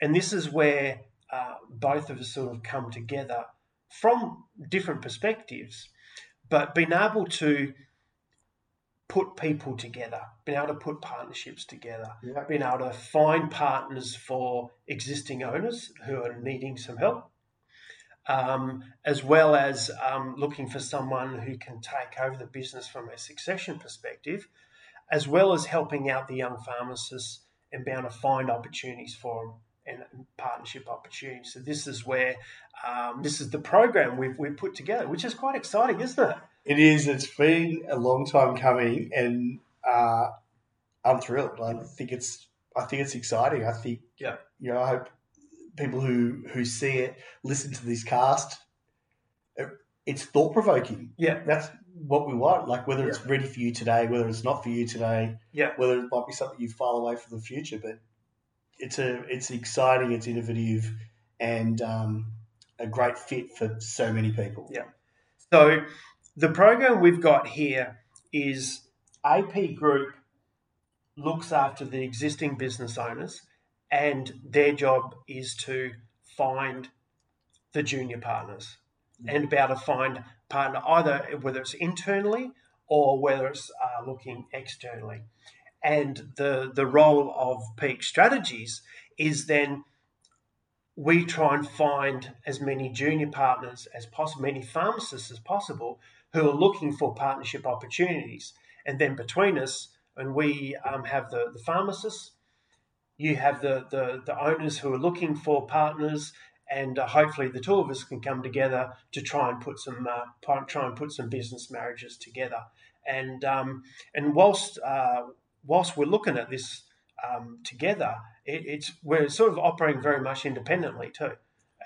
and 0.02 0.16
this 0.16 0.34
is 0.34 0.52
where 0.52 1.02
uh, 1.32 1.56
both 1.70 2.10
of 2.10 2.20
us 2.20 2.34
sort 2.34 2.56
of 2.56 2.64
come 2.64 2.92
together 2.92 3.46
from 3.90 4.46
different 4.70 5.02
perspectives, 5.02 5.90
but 6.50 6.76
being 6.76 6.94
able 6.94 7.26
to 7.26 7.74
put 9.08 9.38
people 9.38 9.78
together, 9.78 10.22
being 10.46 10.58
able 10.58 10.68
to 10.68 10.74
put 10.74 11.02
partnerships 11.02 11.66
together, 11.66 12.12
Yeah. 12.22 12.44
being 12.44 12.62
able 12.62 12.80
to 12.80 12.92
find 12.92 13.50
partners 13.50 14.16
for 14.16 14.72
existing 14.88 15.44
owners 15.44 15.94
who 16.06 16.22
are 16.24 16.38
needing 16.38 16.78
some 16.78 16.98
help, 16.98 17.32
um, 18.28 18.94
as 19.06 19.24
well 19.24 19.56
as 19.56 19.90
um, 20.02 20.36
looking 20.36 20.70
for 20.70 20.80
someone 20.80 21.40
who 21.40 21.58
can 21.58 21.80
take 21.80 22.20
over 22.20 22.36
the 22.36 22.46
business 22.46 22.88
from 22.88 23.08
a 23.10 23.18
succession 23.18 23.80
perspective, 23.80 24.50
as 25.10 25.26
well 25.28 25.54
as 25.54 25.66
helping 25.66 26.10
out 26.10 26.28
the 26.28 26.36
young 26.36 26.58
pharmacists 26.58 27.46
and 27.72 27.86
being 27.86 27.98
able 27.98 28.10
to 28.10 28.16
find 28.16 28.50
opportunities 28.50 29.16
for 29.16 29.46
them 29.46 29.56
and 29.88 30.26
partnership 30.38 30.88
opportunities. 30.90 31.54
So 31.54 31.60
this 31.60 31.88
is 31.88 32.06
where 32.06 32.36
um, 32.88 33.22
this 33.24 33.42
is 33.42 33.50
the 33.50 33.60
program 33.60 34.18
we've, 34.18 34.38
we've 34.38 34.58
put 34.58 34.76
together, 34.76 35.08
which 35.08 35.24
is 35.26 35.34
quite 35.34 35.56
exciting, 35.56 36.02
isn't 36.02 36.30
it? 36.30 36.38
It 36.66 36.80
is. 36.80 37.08
It's 37.08 37.28
been 37.28 37.84
a 37.90 37.96
long 37.98 38.26
time 38.26 38.58
coming, 38.58 39.12
and 39.16 39.60
uh, 39.88 40.28
I'm 41.06 41.20
thrilled. 41.22 41.60
I 41.62 41.74
think 41.84 42.12
it's. 42.12 42.46
I 42.76 42.84
think 42.84 43.02
it's 43.02 43.16
exciting. 43.16 43.66
I 43.66 43.72
think. 43.72 44.02
Yeah. 44.18 44.36
You 44.60 44.74
know, 44.74 44.82
I 44.82 44.88
hope 44.90 45.10
people 45.78 46.02
who 46.02 46.44
who 46.52 46.66
see 46.66 46.98
it 47.00 47.16
listen 47.44 47.72
to 47.74 47.86
this 47.86 48.04
cast. 48.04 48.60
It's 50.06 50.24
thought 50.24 50.54
provoking. 50.54 51.12
Yeah. 51.18 51.42
That's 51.46 51.68
what 51.94 52.28
we 52.28 52.34
want. 52.34 52.68
Like 52.68 52.88
whether 52.88 53.08
it's 53.08 53.26
ready 53.26 53.46
for 53.46 53.60
you 53.60 53.74
today, 53.74 54.08
whether 54.08 54.28
it's 54.28 54.44
not 54.44 54.64
for 54.64 54.70
you 54.70 54.88
today, 54.88 55.38
Yeah. 55.52 55.72
whether 55.76 56.00
it 56.00 56.08
might 56.12 56.28
be 56.28 56.34
something 56.34 56.60
you 56.60 56.70
file 56.70 56.98
away 56.98 57.16
for 57.18 57.30
the 57.30 57.42
future. 57.42 57.80
But 57.82 58.00
it's 58.80 59.00
a 59.00 59.24
it's 59.30 59.52
exciting. 59.52 60.12
It's 60.12 60.28
innovative, 60.28 60.92
and 61.40 61.82
um, 61.82 62.34
a 62.80 62.88
great 62.88 63.18
fit 63.18 63.58
for 63.58 63.78
so 63.80 64.14
many 64.14 64.32
people. 64.32 64.70
Yeah. 64.72 64.86
So 65.52 65.84
the 66.36 66.50
program 66.50 67.00
we've 67.02 67.22
got 67.22 67.48
here 67.48 68.00
is 68.32 68.82
AP 69.24 69.76
Group 69.76 70.14
looks 71.16 71.52
after 71.52 71.86
the 71.86 72.04
existing 72.04 72.56
business 72.56 72.98
owners, 72.98 73.42
and 73.92 74.34
their 74.44 74.74
job 74.74 75.16
is 75.28 75.56
to 75.56 75.92
find 76.38 76.90
the 77.74 77.84
junior 77.84 78.20
partners 78.20 78.78
and 79.28 79.50
be 79.50 79.58
able 79.58 79.76
to 79.76 79.82
find 79.82 80.24
partner 80.50 80.82
either 80.88 81.28
whether 81.42 81.62
it's 81.62 81.74
internally 81.74 82.52
or 82.88 83.20
whether 83.20 83.48
it's 83.48 83.72
uh, 83.84 84.06
looking 84.06 84.46
externally. 84.54 85.22
And 85.88 86.34
the 86.36 86.70
the 86.76 86.86
role 86.86 87.34
of 87.34 87.64
Peak 87.78 88.04
Strategies 88.04 88.82
is 89.18 89.46
then 89.46 89.86
we 90.98 91.24
try 91.24 91.56
and 91.56 91.66
find 91.66 92.34
as 92.46 92.60
many 92.60 92.90
junior 92.90 93.28
partners 93.28 93.88
as 93.96 94.06
possible, 94.06 94.42
many 94.42 94.62
pharmacists 94.62 95.32
as 95.32 95.40
possible, 95.40 96.02
who 96.34 96.50
are 96.50 96.54
looking 96.54 96.92
for 96.92 97.16
partnership 97.16 97.66
opportunities. 97.66 98.52
And 98.86 99.00
then 99.00 99.16
between 99.16 99.58
us, 99.58 99.88
and 100.18 100.36
we 100.36 100.76
um, 100.84 101.06
have 101.06 101.32
the, 101.32 101.52
the 101.54 101.60
pharmacists, 101.60 102.32
you 103.18 103.38
have 103.38 103.62
the, 103.62 103.86
the, 103.90 104.22
the 104.26 104.38
owners 104.38 104.80
who 104.80 104.92
are 104.94 105.00
looking 105.00 105.36
for 105.38 105.68
partners, 105.68 106.34
and 106.70 107.00
uh, 107.00 107.08
hopefully 107.08 107.48
the 107.48 107.62
two 107.62 107.76
of 107.76 107.90
us 107.90 108.04
can 108.04 108.20
come 108.20 108.44
together 108.44 108.92
to 109.14 109.22
try 109.22 109.50
and 109.50 109.62
put 109.62 109.80
some 109.80 110.06
uh, 110.06 110.26
try 110.68 110.86
and 110.86 110.98
put 110.98 111.12
some 111.14 111.30
business 111.30 111.72
marriages 111.72 112.18
together. 112.18 112.62
And 113.08 113.46
um, 113.46 113.84
and 114.14 114.36
whilst 114.36 114.80
uh, 114.80 115.22
whilst 115.66 115.98
we're 115.98 116.06
looking 116.06 116.38
at 116.38 116.50
this 116.50 116.84
um, 117.28 117.60
together, 117.64 118.16
it, 118.46 118.64
it's 118.66 118.92
we're 119.04 119.30
sort 119.30 119.52
of 119.52 119.60
operating 119.60 120.02
very 120.02 120.22
much 120.22 120.46
independently 120.46 121.12
too. 121.12 121.32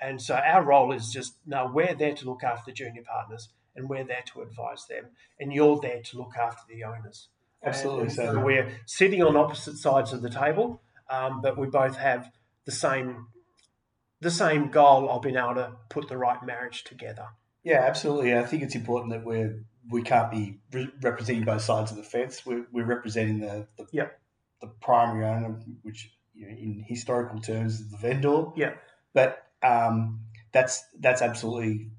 And 0.00 0.20
so 0.20 0.34
our 0.34 0.62
role 0.64 0.92
is 0.92 1.10
just 1.10 1.34
no, 1.46 1.70
we're 1.72 1.94
there 1.94 2.14
to 2.14 2.24
look 2.26 2.42
after 2.42 2.70
the 2.70 2.74
junior 2.74 3.02
partners, 3.02 3.48
and 3.76 3.88
we're 3.88 4.04
there 4.04 4.24
to 4.32 4.42
advise 4.42 4.86
them, 4.88 5.06
and 5.38 5.52
you're 5.52 5.78
there 5.80 6.02
to 6.02 6.18
look 6.18 6.36
after 6.36 6.62
the 6.68 6.84
owners. 6.84 7.28
Absolutely. 7.64 8.02
And 8.04 8.12
So- 8.12 8.32
so 8.34 8.40
we're 8.40 8.72
sitting 8.86 9.22
on 9.22 9.36
opposite 9.36 9.76
sides 9.76 10.12
of 10.12 10.22
the 10.22 10.30
table, 10.30 10.82
um, 11.08 11.40
but 11.40 11.56
we 11.56 11.68
both 11.68 11.96
have 11.96 12.30
the 12.64 12.72
same 12.72 13.28
the 14.20 14.30
same 14.30 14.70
goal 14.70 15.10
of 15.10 15.22
being 15.22 15.34
able 15.36 15.56
to 15.56 15.72
put 15.88 16.08
the 16.08 16.16
right 16.16 16.40
marriage 16.44 16.84
together. 16.84 17.26
Yeah, 17.64 17.80
absolutely. 17.80 18.36
I 18.36 18.44
think 18.44 18.62
it's 18.62 18.76
important 18.76 19.12
that 19.12 19.24
we're 19.24 19.64
we 19.90 20.02
can't 20.02 20.30
be 20.30 20.60
re- 20.72 20.90
representing 21.02 21.44
both 21.44 21.62
sides 21.62 21.90
of 21.90 21.96
the 21.96 22.02
fence. 22.02 22.44
We're, 22.46 22.66
we're 22.72 22.84
representing 22.86 23.40
the 23.40 23.66
the, 23.76 23.86
Yeah. 23.92 24.08
the 24.60 24.68
primary 24.68 25.24
owner, 25.26 25.58
which 25.82 26.12
you 26.34 26.46
know, 26.46 26.52
in 26.56 26.84
historical 26.86 27.40
terms 27.40 27.80
is 27.80 27.90
the 27.90 27.96
vendor. 27.96 28.46
Yeah. 28.56 28.74
But 29.14 29.42
um, 29.62 30.20
that's 30.52 30.84
that's 31.00 31.22
absolutely 31.22 31.90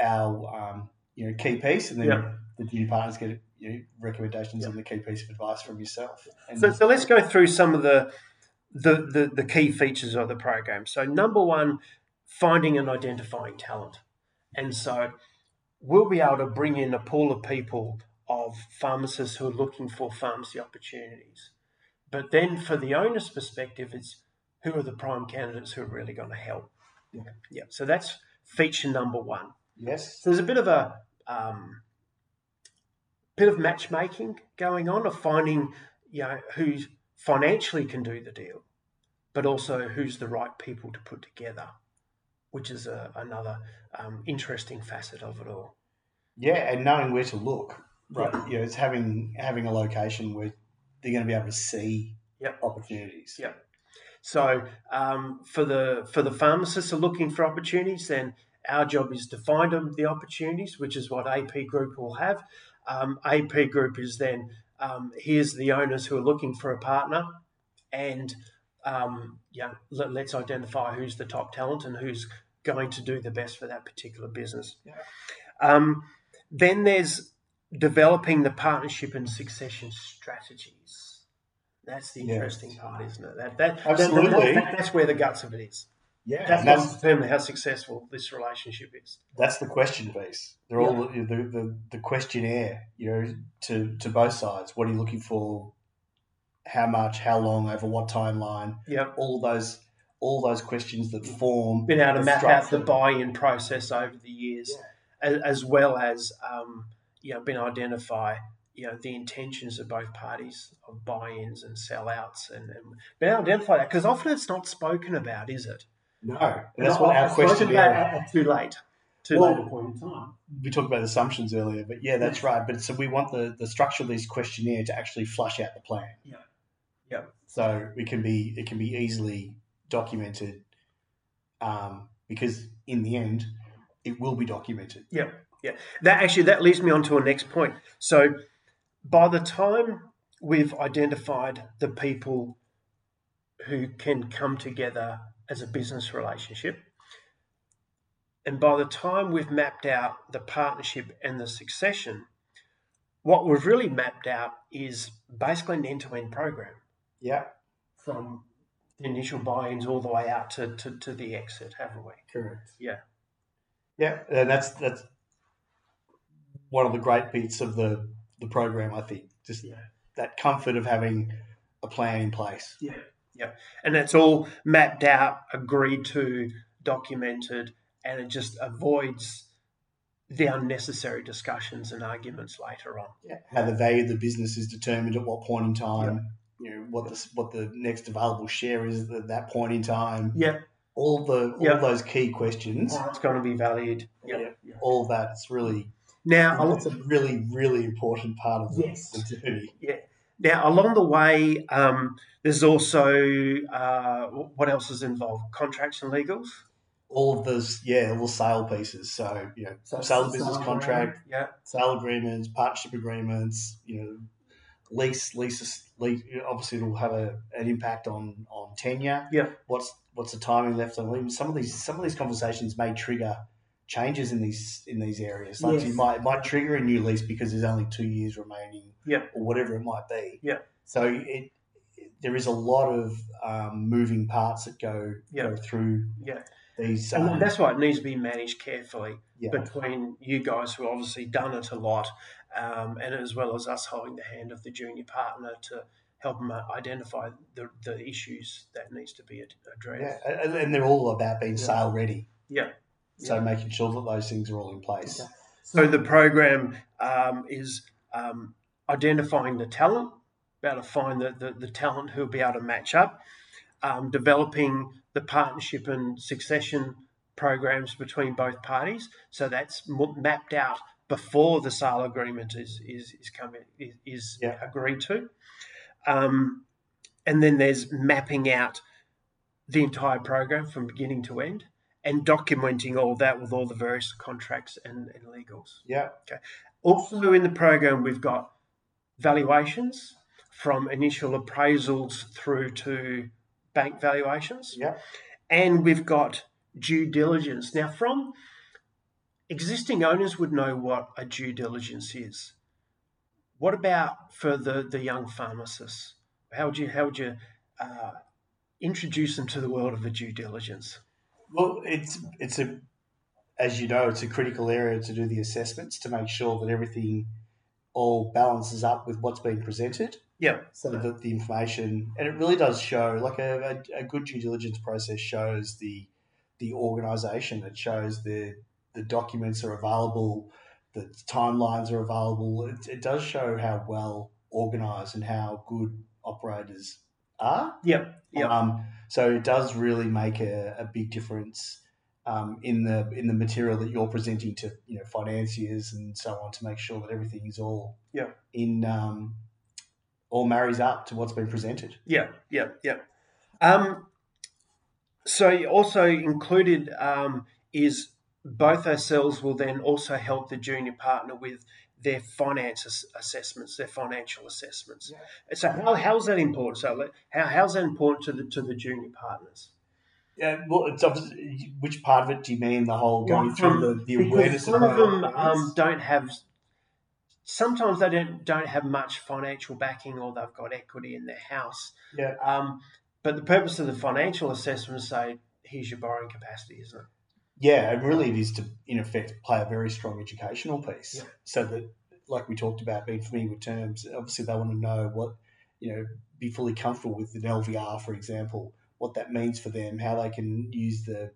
our 0.00 0.54
um, 0.54 0.90
you 1.14 1.26
know 1.28 1.34
key 1.34 1.56
piece, 1.56 1.90
and 1.90 2.00
then 2.00 2.08
Yeah. 2.08 2.32
the 2.58 2.64
junior 2.64 2.88
partners 2.88 3.16
get 3.16 3.40
you 3.58 3.70
know, 3.70 3.80
recommendations 4.00 4.64
and 4.64 4.74
the 4.74 4.82
key 4.82 4.98
piece 4.98 5.22
of 5.24 5.30
advice 5.30 5.62
from 5.62 5.78
yourself. 5.78 6.26
And 6.48 6.58
So, 6.58 6.70
so 6.72 6.86
let's 6.86 7.04
go 7.04 7.20
through 7.20 7.48
some 7.48 7.74
of 7.74 7.82
the, 7.82 8.12
the 8.72 8.94
the 8.96 9.30
the 9.34 9.44
key 9.44 9.72
features 9.72 10.14
of 10.14 10.28
the 10.28 10.36
program. 10.36 10.86
So 10.86 11.04
number 11.04 11.42
one, 11.42 11.78
finding 12.26 12.78
and 12.78 12.88
identifying 12.88 13.56
talent, 13.58 13.98
and 14.56 14.74
so 14.74 15.12
we'll 15.80 16.08
be 16.08 16.20
able 16.20 16.38
to 16.38 16.46
bring 16.46 16.76
in 16.76 16.94
a 16.94 16.98
pool 16.98 17.32
of 17.32 17.42
people 17.42 18.00
of 18.28 18.56
pharmacists 18.70 19.36
who 19.36 19.48
are 19.48 19.52
looking 19.52 19.88
for 19.88 20.10
pharmacy 20.10 20.60
opportunities. 20.60 21.50
But 22.10 22.30
then, 22.30 22.56
for 22.56 22.76
the 22.76 22.94
owner's 22.94 23.28
perspective, 23.28 23.90
it's 23.92 24.20
who 24.62 24.74
are 24.74 24.82
the 24.82 24.92
prime 24.92 25.26
candidates 25.26 25.72
who 25.72 25.82
are 25.82 25.86
really 25.86 26.12
going 26.12 26.30
to 26.30 26.36
help. 26.36 26.70
Yeah. 27.12 27.22
yeah. 27.50 27.62
So 27.68 27.84
that's 27.84 28.18
feature 28.44 28.88
number 28.88 29.20
one. 29.20 29.46
yes, 29.76 30.20
So 30.20 30.30
there's 30.30 30.40
a 30.40 30.44
bit 30.44 30.58
of 30.58 30.68
a 30.68 30.96
um, 31.26 31.82
bit 33.36 33.48
of 33.48 33.58
matchmaking 33.58 34.40
going 34.56 34.88
on 34.88 35.06
of 35.06 35.18
finding 35.18 35.72
you 36.10 36.22
know 36.22 36.38
who 36.54 36.78
financially 37.16 37.84
can 37.84 38.02
do 38.02 38.22
the 38.22 38.32
deal, 38.32 38.64
but 39.32 39.46
also 39.46 39.88
who's 39.88 40.18
the 40.18 40.28
right 40.28 40.56
people 40.58 40.92
to 40.92 41.00
put 41.00 41.22
together, 41.22 41.68
which 42.50 42.70
is 42.70 42.86
a, 42.86 43.10
another 43.16 43.58
um, 43.98 44.22
interesting 44.26 44.80
facet 44.80 45.22
of 45.22 45.40
it 45.40 45.46
all. 45.46 45.76
yeah, 46.36 46.72
and 46.72 46.84
knowing 46.84 47.12
where 47.12 47.24
to 47.24 47.36
look. 47.36 47.76
Right, 48.12 48.32
Yeah. 48.32 48.46
you 48.46 48.58
know, 48.58 48.64
it's 48.64 48.74
having 48.74 49.34
having 49.38 49.66
a 49.66 49.72
location 49.72 50.34
where 50.34 50.52
they're 51.02 51.12
going 51.12 51.22
to 51.24 51.26
be 51.28 51.34
able 51.34 51.46
to 51.46 51.52
see 51.52 52.16
Yep. 52.40 52.58
opportunities. 52.62 53.36
Yep. 53.38 53.56
So 54.22 54.62
um, 54.90 55.40
for 55.44 55.64
the 55.64 56.08
for 56.12 56.22
the 56.22 56.30
pharmacists 56.32 56.90
who 56.90 56.96
are 56.96 57.00
looking 57.00 57.30
for 57.30 57.44
opportunities, 57.44 58.08
then 58.08 58.34
our 58.68 58.84
job 58.84 59.12
is 59.12 59.26
to 59.28 59.38
find 59.38 59.72
them 59.72 59.92
the 59.96 60.06
opportunities, 60.06 60.78
which 60.78 60.96
is 60.96 61.10
what 61.10 61.26
AP 61.28 61.66
Group 61.66 61.96
will 61.98 62.14
have. 62.14 62.42
Um, 62.88 63.18
AP 63.24 63.70
Group 63.70 63.98
is 63.98 64.16
then 64.18 64.48
um, 64.80 65.12
here's 65.18 65.54
the 65.54 65.72
owners 65.72 66.06
who 66.06 66.16
are 66.16 66.22
looking 66.24 66.54
for 66.54 66.70
a 66.72 66.78
partner, 66.78 67.24
and 67.92 68.34
um, 68.84 69.39
yeah, 69.52 69.72
let, 69.90 70.12
let's 70.12 70.34
identify 70.34 70.94
who's 70.94 71.16
the 71.16 71.24
top 71.24 71.54
talent 71.54 71.84
and 71.84 71.96
who's 71.96 72.26
going 72.62 72.90
to 72.90 73.02
do 73.02 73.20
the 73.20 73.30
best 73.30 73.58
for 73.58 73.66
that 73.66 73.84
particular 73.84 74.28
business. 74.28 74.76
Yeah. 74.84 74.94
Um, 75.60 76.02
then 76.50 76.84
there's 76.84 77.32
developing 77.76 78.42
the 78.42 78.50
partnership 78.50 79.14
and 79.14 79.28
succession 79.28 79.90
strategies. 79.92 81.20
That's 81.84 82.12
the 82.12 82.22
Yes. 82.22 82.34
interesting 82.34 82.76
part, 82.76 83.02
isn't 83.04 83.24
it? 83.24 83.36
That, 83.36 83.58
that, 83.58 83.86
Absolutely. 83.86 84.54
that- 84.54 84.76
that's 84.76 84.92
where 84.94 85.06
the 85.06 85.14
guts 85.14 85.44
of 85.44 85.54
it 85.54 85.60
is. 85.60 85.86
Yeah, 86.26 86.46
That's, 86.46 86.60
and 86.60 86.68
that's 86.68 86.86
what 86.86 87.00
determines 87.00 87.30
how 87.30 87.38
successful 87.38 88.06
this 88.12 88.30
relationship 88.30 88.90
is. 89.02 89.18
that's 89.38 89.56
the 89.56 89.66
question 89.66 90.12
piece. 90.12 90.54
They're 90.68 90.80
all 90.80 91.08
the, 91.08 91.22
the 91.24 91.76
the 91.92 91.98
questionnaire, 91.98 92.88
you 92.98 93.10
know, 93.10 93.34
to 93.62 93.96
to 93.96 94.08
both 94.10 94.34
sides. 94.34 94.76
What 94.76 94.86
are 94.86 94.92
you 94.92 94.98
looking 94.98 95.18
for? 95.20 95.72
How 96.66 96.86
much? 96.86 97.18
How 97.18 97.38
long? 97.38 97.68
Over 97.70 97.86
what 97.86 98.08
timeline? 98.08 98.76
Yeah. 98.86 99.08
All 99.16 99.40
those 99.40 99.78
all 100.20 100.42
those 100.42 100.60
questions 100.60 101.10
that 101.12 101.26
form. 101.26 101.86
Been 101.86 102.00
able 102.00 102.14
to 102.14 102.18
the 102.20 102.24
map 102.24 102.44
out 102.44 102.70
the 102.70 102.78
buy-in 102.78 103.32
process 103.32 103.90
over 103.90 104.16
the 104.22 104.30
years, 104.30 104.70
as, 105.22 105.40
as 105.42 105.64
well 105.64 105.96
as 105.96 106.32
um, 106.48 106.84
you 107.22 107.34
know, 107.34 107.40
been 107.40 107.56
able 107.56 107.66
identify 107.66 108.36
you 108.74 108.86
know 108.86 108.98
the 109.00 109.14
intentions 109.14 109.78
of 109.78 109.88
both 109.88 110.12
parties 110.12 110.74
of 110.86 111.04
buy-ins 111.04 111.62
and 111.62 111.76
sellouts, 111.76 112.50
and, 112.50 112.70
and 112.70 112.84
been 113.18 113.30
able 113.30 113.38
to 113.44 113.50
identify 113.50 113.78
that 113.78 113.88
because 113.90 114.04
often 114.04 114.32
it's 114.32 114.48
not 114.48 114.66
spoken 114.66 115.14
about, 115.14 115.50
is 115.50 115.66
it? 115.66 115.84
No, 116.22 116.36
and 116.36 116.64
that's 116.86 116.94
Not- 116.94 117.00
what 117.00 117.16
our 117.16 117.26
it's 117.26 117.34
question. 117.34 117.70
about 117.70 117.92
at, 117.92 118.14
at 118.14 118.32
too 118.32 118.44
late, 118.44 118.76
too 119.24 119.40
Well- 119.40 119.54
late 119.54 119.66
a 119.66 119.68
point 119.68 119.94
in 119.94 120.00
time. 120.00 120.34
We 120.62 120.70
talked 120.70 120.86
about 120.86 121.02
assumptions 121.02 121.54
earlier, 121.54 121.84
but 121.86 122.02
yeah, 122.02 122.18
that's 122.18 122.42
right. 122.42 122.66
But 122.66 122.82
so 122.82 122.92
we 122.94 123.06
want 123.08 123.32
the 123.32 123.54
the 123.58 123.66
structure 123.66 124.02
of 124.02 124.08
this 124.08 124.26
questionnaire 124.26 124.84
to 124.84 124.98
actually 124.98 125.24
flush 125.24 125.60
out 125.60 125.74
the 125.74 125.80
plan. 125.80 126.08
Yeah. 126.24 126.36
Yeah. 127.10 127.22
So 127.46 127.88
it 127.96 128.06
can 128.06 128.22
be 128.22 128.54
it 128.56 128.66
can 128.66 128.78
be 128.78 128.90
easily 128.90 129.54
documented, 129.88 130.62
um, 131.60 132.08
because 132.28 132.68
in 132.86 133.02
the 133.02 133.16
end, 133.16 133.44
it 134.04 134.20
will 134.20 134.36
be 134.36 134.46
documented. 134.46 135.04
Yeah, 135.10 135.30
yeah. 135.62 135.72
That 136.02 136.22
actually 136.22 136.44
that 136.44 136.62
leads 136.62 136.80
me 136.80 136.92
on 136.92 137.02
to 137.04 137.18
a 137.18 137.20
next 137.20 137.50
point. 137.50 137.74
So 137.98 138.34
by 139.04 139.28
the 139.28 139.40
time 139.40 140.00
we've 140.40 140.72
identified 140.74 141.64
the 141.80 141.88
people 141.88 142.56
who 143.66 143.88
can 143.88 144.30
come 144.30 144.56
together 144.56 145.18
as 145.48 145.60
a 145.60 145.66
business 145.66 146.14
relationship, 146.14 146.78
and 148.46 148.60
by 148.60 148.76
the 148.76 148.84
time 148.84 149.32
we've 149.32 149.50
mapped 149.50 149.86
out 149.86 150.32
the 150.32 150.38
partnership 150.38 151.18
and 151.22 151.40
the 151.40 151.48
succession, 151.48 152.26
what 153.22 153.46
we've 153.46 153.66
really 153.66 153.88
mapped 153.88 154.28
out 154.28 154.52
is 154.70 155.10
basically 155.36 155.76
an 155.76 155.84
end-to-end 155.84 156.30
program 156.30 156.74
Yeah, 157.20 157.44
from 158.04 158.44
the 158.98 159.08
initial 159.08 159.38
buy-ins 159.38 159.86
all 159.86 160.00
the 160.00 160.08
way 160.08 160.28
out 160.28 160.50
to, 160.52 160.76
to, 160.76 160.96
to 160.98 161.12
the 161.14 161.34
exit, 161.34 161.74
haven't 161.78 162.04
we? 162.04 162.12
correct. 162.32 162.72
Yeah. 162.78 162.98
Yeah, 163.98 164.20
and 164.30 164.48
that's 164.48 164.70
that's 164.70 165.02
one 166.70 166.86
of 166.86 166.92
the 166.92 166.98
great 166.98 167.32
bits 167.32 167.60
of 167.60 167.76
the 167.76 168.08
the 168.40 168.46
program. 168.46 168.94
I 168.94 169.02
think 169.02 169.24
just 169.46 169.64
Yeah. 169.64 169.74
that 170.16 170.36
comfort 170.38 170.76
of 170.76 170.86
having 170.86 171.32
a 171.82 171.88
plan 171.88 172.22
in 172.22 172.30
place. 172.30 172.76
Yeah, 172.80 172.96
yeah, 173.34 173.50
and 173.84 173.94
it's 173.96 174.14
all 174.14 174.48
mapped 174.64 175.04
out, 175.04 175.40
agreed 175.52 176.04
to, 176.06 176.50
documented, 176.82 177.74
and 178.04 178.20
it 178.20 178.28
just 178.28 178.56
avoids 178.60 179.46
the 180.30 180.46
unnecessary 180.46 181.22
discussions 181.24 181.92
and 181.92 182.02
arguments 182.02 182.58
later 182.58 182.98
on. 182.98 183.08
Yeah. 183.24 183.38
How 183.50 183.62
the 183.66 183.74
value 183.74 184.02
of 184.04 184.08
the 184.08 184.16
business 184.16 184.56
is 184.56 184.68
determined 184.68 185.16
at 185.16 185.24
what 185.26 185.42
point 185.44 185.66
in 185.66 185.74
time. 185.74 186.26
You 186.60 186.70
know 186.70 186.86
what 186.90 187.08
the 187.08 187.28
what 187.34 187.50
the 187.52 187.70
next 187.74 188.08
available 188.08 188.46
share 188.46 188.86
is 188.86 189.10
at 189.10 189.28
that 189.28 189.50
point 189.50 189.72
in 189.72 189.82
time. 189.82 190.32
Yeah, 190.36 190.58
All 190.94 191.24
the 191.24 191.52
all 191.52 191.56
Yeah. 191.66 191.78
those 191.78 192.02
key 192.02 192.30
questions. 192.30 192.94
it's 193.08 193.18
going 193.18 193.36
to 193.36 193.42
be 193.42 193.54
valued. 193.54 194.08
Yeah. 194.26 194.38
Yeah. 194.38 194.48
yeah. 194.62 194.74
All 194.82 195.06
that's 195.06 195.50
really 195.50 195.88
Now, 196.24 196.72
it's 196.74 196.86
a 196.86 196.90
really 196.90 197.46
really 197.50 197.84
important 197.84 198.36
part 198.36 198.62
of 198.62 198.76
the, 198.76 198.82
Yes. 198.88 199.10
the 199.10 199.36
journey. 199.36 199.70
now 200.38 200.68
along 200.68 200.94
the 200.94 201.04
way, 201.04 201.64
um, 201.70 202.16
there's 202.42 202.62
also 202.62 203.06
uh, 203.72 204.26
what 204.56 204.68
else 204.68 204.90
is 204.90 205.02
involved? 205.02 205.44
Contracts 205.52 206.02
and 206.02 206.12
legals. 206.12 206.48
All 207.08 207.38
of 207.40 207.44
those, 207.44 207.80
yeah, 207.84 208.10
all 208.12 208.26
the 208.26 208.32
sale 208.32 208.64
pieces. 208.64 209.10
So 209.12 209.50
you 209.56 209.64
know, 209.64 209.76
So 209.84 210.00
sale 210.02 210.24
it's 210.24 210.34
business 210.34 210.56
sale 210.56 210.64
contract, 210.64 211.18
Yeah, 211.28 211.46
sale 211.64 211.96
agreements, 211.98 212.48
partnership 212.48 212.92
agreements, 212.92 213.78
you 213.86 214.00
know, 214.02 214.18
lease, 214.90 215.34
leases, 215.34 215.84
lease, 215.98 216.22
obviously 216.48 216.78
it'll 216.78 216.96
have 216.96 217.12
a, 217.12 217.38
an 217.56 217.68
impact 217.68 218.06
on, 218.08 218.46
on 218.50 218.74
tenure. 218.76 219.28
Yeah. 219.32 219.50
What's, 219.66 219.92
what's 220.14 220.32
the 220.32 220.38
timing 220.40 220.76
left 220.76 220.98
on 220.98 221.10
leave? 221.10 221.30
Some 221.32 221.48
of 221.48 221.54
these, 221.54 221.74
some 221.74 221.96
of 221.96 222.02
these 222.02 222.14
conversations 222.14 222.76
may 222.76 222.92
trigger 222.94 223.36
changes 223.86 224.32
in 224.32 224.40
these, 224.42 224.82
in 224.86 224.98
these 225.00 225.20
areas. 225.20 225.62
Like 225.62 225.74
Yes. 225.80 225.84
you 225.84 225.94
might, 225.94 226.16
it 226.16 226.22
might 226.22 226.44
trigger 226.44 226.76
a 226.76 226.80
new 226.80 227.02
lease 227.02 227.22
because 227.22 227.50
there's 227.52 227.64
only 227.64 227.86
two 227.90 228.06
years 228.06 228.36
remaining. 228.36 228.92
Yeah. 229.06 229.22
Or 229.34 229.44
whatever 229.44 229.74
it 229.74 229.80
might 229.82 230.08
be. 230.08 230.38
Yeah. 230.42 230.58
So 230.84 231.04
it, 231.04 231.50
there 232.22 232.36
is 232.36 232.46
a 232.46 232.50
lot 232.50 232.88
of 232.92 233.12
um, 233.44 233.88
moving 233.88 234.26
parts 234.28 234.64
that 234.64 234.78
go, 234.78 235.14
Yeah. 235.32 235.50
go 235.50 235.56
through 235.56 236.06
yeah, 236.24 236.42
these. 236.78 237.12
and 237.12 237.28
um, 237.30 237.38
that's 237.38 237.58
why 237.58 237.70
it 237.72 237.78
needs 237.78 237.98
to 237.98 238.04
be 238.04 238.14
managed 238.16 238.60
carefully. 238.62 239.16
yeah. 239.38 239.50
between 239.50 240.16
you 240.20 240.40
guys 240.40 240.74
who 240.74 240.86
obviously 240.88 241.24
done 241.24 241.54
it 241.54 241.70
a 241.70 241.76
lot, 241.76 242.08
um, 242.56 242.98
and 243.02 243.14
as 243.14 243.34
well 243.34 243.54
as 243.54 243.66
us 243.66 243.86
holding 243.86 244.16
the 244.16 244.24
hand 244.24 244.52
of 244.52 244.62
the 244.62 244.70
junior 244.70 245.04
partner 245.04 245.52
to 245.62 245.84
help 246.18 246.38
them 246.38 246.52
identify 246.76 247.30
the, 247.54 247.68
the 247.84 247.98
issues 248.06 248.66
that 248.74 248.92
needs 248.92 249.12
to 249.14 249.22
be 249.24 249.40
ad- 249.40 249.54
Yeah, 249.66 249.72
addressed. 249.76 250.24
and, 250.26 250.54
and 250.54 250.74
they're 250.74 250.84
all 250.84 251.10
about 251.10 251.40
being 251.40 251.56
Yeah. 251.56 251.64
sale 251.64 251.92
ready. 251.92 252.26
Yeah. 252.48 252.70
So 253.16 253.36
Yeah. 253.36 253.40
making 253.40 253.70
sure 253.70 253.92
that 253.92 254.04
those 254.04 254.28
things 254.28 254.50
are 254.50 254.56
all 254.56 254.70
in 254.72 254.80
place. 254.80 255.20
Okay. 255.20 255.28
So 255.62 255.86
the 255.86 256.00
program 256.00 256.76
um, 257.00 257.46
is 257.48 257.82
um, 258.12 258.54
identifying 258.88 259.56
the 259.56 259.66
talent, 259.66 260.12
about 260.62 260.74
to 260.74 260.82
find 260.82 261.20
the, 261.22 261.34
the, 261.38 261.52
the 261.58 261.68
talent 261.70 262.10
who 262.10 262.22
will 262.22 262.28
be 262.28 262.40
able 262.40 262.54
to 262.54 262.60
match 262.60 262.94
up, 262.94 263.20
um, 263.82 264.10
developing 264.10 264.92
the 265.14 265.20
partnership 265.22 265.88
and 265.88 266.20
succession 266.20 266.96
programs 267.36 267.94
between 267.94 268.34
both 268.34 268.62
parties. 268.62 269.08
So 269.30 269.48
that's 269.48 269.88
mapped 269.88 270.52
out 270.52 270.78
before 271.10 271.60
the 271.60 271.70
sale 271.72 272.02
agreement 272.04 272.54
is 272.54 272.80
is 272.86 273.12
is 273.20 273.28
coming 273.30 273.64
is, 273.78 273.94
is 274.06 274.38
Yeah. 274.40 274.56
agreed 274.62 275.00
to, 275.02 275.28
um, 276.06 276.64
and 277.26 277.42
then 277.42 277.58
there's 277.58 277.92
mapping 277.92 278.50
out 278.50 278.80
the 279.68 279.82
entire 279.82 280.20
program 280.20 280.66
from 280.66 280.86
beginning 280.86 281.22
to 281.24 281.40
end 281.40 281.64
and 282.04 282.24
documenting 282.24 282.96
all 282.96 283.14
that 283.16 283.40
with 283.40 283.52
all 283.52 283.66
the 283.66 283.74
various 283.74 284.12
contracts 284.12 284.78
and, 284.84 285.08
and 285.14 285.24
legals. 285.26 285.70
Yeah, 285.86 286.08
Okay. 286.22 286.40
Also 286.82 287.32
in 287.34 287.42
the 287.42 287.50
program, 287.64 288.02
we've 288.02 288.20
got 288.22 288.52
valuations 289.18 290.16
from 290.50 290.88
initial 290.90 291.32
appraisals 291.40 292.32
through 292.34 292.70
to 292.70 293.28
bank 293.74 294.00
valuations, 294.00 294.74
yeah, 294.78 294.94
and 295.50 295.84
we've 295.84 296.06
got 296.06 296.44
due 296.78 297.04
diligence. 297.06 297.74
Now, 297.74 297.88
from 297.88 298.32
existing 299.50 300.02
owners 300.04 300.38
would 300.38 300.52
know 300.52 300.76
what 300.76 301.10
a 301.18 301.26
due 301.26 301.52
diligence 301.52 302.14
is. 302.14 302.54
What 303.58 303.74
about 303.74 304.32
for 304.32 304.56
the, 304.56 304.82
the 304.82 305.00
young 305.00 305.26
pharmacists? 305.26 306.14
How 306.52 306.66
would 306.66 306.78
you 306.78 306.88
how 306.88 307.04
would 307.04 307.18
you 307.18 307.36
uh, 307.78 308.12
introduce 308.80 309.36
them 309.36 309.46
to 309.48 309.60
the 309.60 309.68
world 309.68 309.92
of 309.92 310.02
the 310.02 310.10
due 310.10 310.32
diligence? 310.32 311.00
Well, 311.52 311.82
it's 311.84 312.18
it's 312.38 312.58
a 312.58 312.80
as 313.58 313.80
you 313.80 313.88
know, 313.88 314.08
it's 314.08 314.22
a 314.22 314.26
critical 314.26 314.70
area 314.70 315.00
to 315.00 315.12
do 315.12 315.26
the 315.26 315.40
assessments 315.40 315.98
to 315.98 316.08
make 316.08 316.28
sure 316.28 316.58
that 316.60 316.72
everything 316.72 317.26
all 317.92 318.32
balances 318.32 318.82
up 318.82 319.06
with 319.06 319.20
what's 319.20 319.40
being 319.40 319.62
presented. 319.62 320.16
Yeah, 320.38 320.60
So 320.72 320.90
that 320.90 321.20
the 321.20 321.30
information 321.30 322.12
and 322.18 322.26
it 322.26 322.34
really 322.36 322.56
does 322.56 322.80
show 322.80 323.18
like 323.22 323.38
a, 323.38 323.82
a, 323.94 323.98
a 323.98 324.04
good 324.04 324.24
due 324.24 324.40
diligence 324.40 324.78
process 324.78 325.20
shows 325.20 325.76
the 325.76 326.08
the 326.58 326.72
organisation. 326.72 327.62
It 327.62 327.76
shows 327.76 328.22
the 328.22 328.56
the 328.94 329.02
documents 329.02 329.62
are 329.64 329.72
available, 329.74 330.50
the 330.94 331.12
timelines 331.28 331.92
are 331.92 332.00
available. 332.02 332.66
It, 332.66 332.88
it 332.88 333.02
does 333.02 333.22
show 333.22 333.56
how 333.56 333.84
well 333.88 334.32
organised 334.52 335.14
and 335.14 335.24
how 335.24 335.64
good 335.68 336.02
operators 336.24 336.98
are. 337.38 337.74
Yep. 337.84 338.22
yeah, 338.32 338.46
Um, 338.46 338.84
so 339.08 339.30
it 339.30 339.44
does 339.44 339.74
really 339.76 340.06
make 340.06 340.40
a, 340.40 340.74
a 340.78 340.84
big 340.92 341.10
difference 341.10 341.80
um, 342.26 342.58
in 342.62 342.84
the 342.84 343.08
in 343.16 343.26
the 343.26 343.32
material 343.32 343.78
that 343.78 343.90
you're 343.90 344.06
presenting 344.06 344.54
to 344.56 344.70
you 344.86 344.98
know 344.98 345.04
financiers 345.04 345.92
and 345.94 346.16
so 346.16 346.32
on 346.34 346.52
to 346.52 346.64
make 346.64 346.78
sure 346.78 347.00
that 347.00 347.10
everything 347.10 347.46
is 347.46 347.58
all 347.58 347.96
Yeah. 348.12 348.26
in 348.52 348.84
um, 348.84 349.36
all 350.28 350.46
marries 350.46 350.80
up 350.80 351.06
to 351.06 351.14
what's 351.16 351.32
been 351.32 351.48
presented. 351.48 351.96
yeah, 352.06 352.28
yeah, 352.50 352.68
yeah. 352.84 352.98
Um, 353.60 354.06
so 355.26 355.64
also 355.64 356.04
included 356.06 356.90
um, 356.98 357.46
is 357.72 358.08
both 358.44 358.86
ourselves 358.86 359.42
will 359.42 359.54
then 359.54 359.80
also 359.80 360.16
help 360.16 360.48
the 360.48 360.56
junior 360.56 360.92
partner 360.92 361.34
with 361.34 361.64
their 362.02 362.20
finance 362.20 362.86
ass- 362.86 363.04
assessments, 363.18 363.76
their 363.76 363.86
financial 363.86 364.46
assessments. 364.46 365.12
So 365.52 365.68
how, 365.70 365.94
how's 365.94 366.26
that 366.26 366.38
important? 366.38 366.78
So 366.78 367.10
how, 367.30 367.44
how's 367.44 367.74
that 367.74 367.84
important 367.84 368.24
to 368.24 368.32
the 368.32 368.44
to 368.50 368.62
the 368.62 368.74
junior 368.74 369.10
partners? 369.10 369.68
Yeah, 370.36 370.62
well, 370.68 370.86
it's 370.86 371.04
obviously, 371.04 371.74
which 371.80 372.02
part 372.02 372.24
of 372.24 372.30
it 372.30 372.44
do 372.44 372.54
you 372.54 372.58
mean? 372.58 372.84
The 372.84 372.96
whole 372.96 373.26
going 373.26 373.48
Well, 373.48 373.56
through 373.56 373.70
from- 373.72 373.98
the, 373.98 374.04
the 374.06 374.26
awareness 374.28 374.64
some 374.64 374.82
of 374.82 374.96
them 374.96 375.24
um, 375.24 375.72
don't 375.76 376.00
have. 376.00 376.30
Sometimes 377.44 377.98
they 378.00 378.08
don't 378.08 378.44
don't 378.44 378.68
have 378.68 378.84
much 378.84 379.18
financial 379.18 379.74
backing, 379.74 380.18
or 380.18 380.32
they've 380.32 380.54
got 380.56 380.72
equity 380.72 381.14
in 381.14 381.26
their 381.26 381.42
house. 381.50 381.92
Yeah. 382.16 382.34
Um, 382.42 382.80
but 383.22 383.36
the 383.36 383.42
purpose 383.42 383.78
of 383.78 383.86
the 383.86 383.92
financial 383.92 384.50
assessment 384.50 385.02
is 385.02 385.08
say, 385.08 385.36
here's 385.62 385.90
your 385.90 386.00
borrowing 386.00 386.30
capacity, 386.30 386.76
isn't 386.80 386.98
it? 386.98 387.04
Yeah, 387.60 387.90
and 387.92 388.02
really 388.02 388.30
it 388.30 388.36
is 388.36 388.52
to, 388.54 388.64
in 388.86 388.98
effect, 388.98 389.34
play 389.44 389.60
a 389.60 389.66
very 389.66 389.90
strong 389.90 390.20
educational 390.20 390.82
piece. 390.82 391.16
Yeah. 391.16 391.24
So 391.44 391.64
that, 391.64 391.90
like 392.28 392.48
we 392.48 392.54
talked 392.56 392.80
about, 392.80 393.06
being 393.06 393.20
familiar 393.22 393.50
with 393.50 393.60
terms, 393.60 394.06
obviously 394.16 394.46
they 394.46 394.54
want 394.54 394.70
to 394.70 394.76
know 394.78 395.10
what, 395.12 395.34
you 395.78 395.92
know, 395.94 396.06
be 396.38 396.50
fully 396.50 396.74
comfortable 396.74 397.16
with 397.16 397.34
an 397.34 397.42
LVR, 397.42 398.00
for 398.00 398.14
example, 398.14 398.72
what 398.98 399.14
that 399.14 399.30
means 399.32 399.60
for 399.60 399.68
them, 399.68 399.98
how 399.98 400.20
they 400.22 400.30
can 400.30 400.68
use 400.72 401.04
the, 401.04 401.32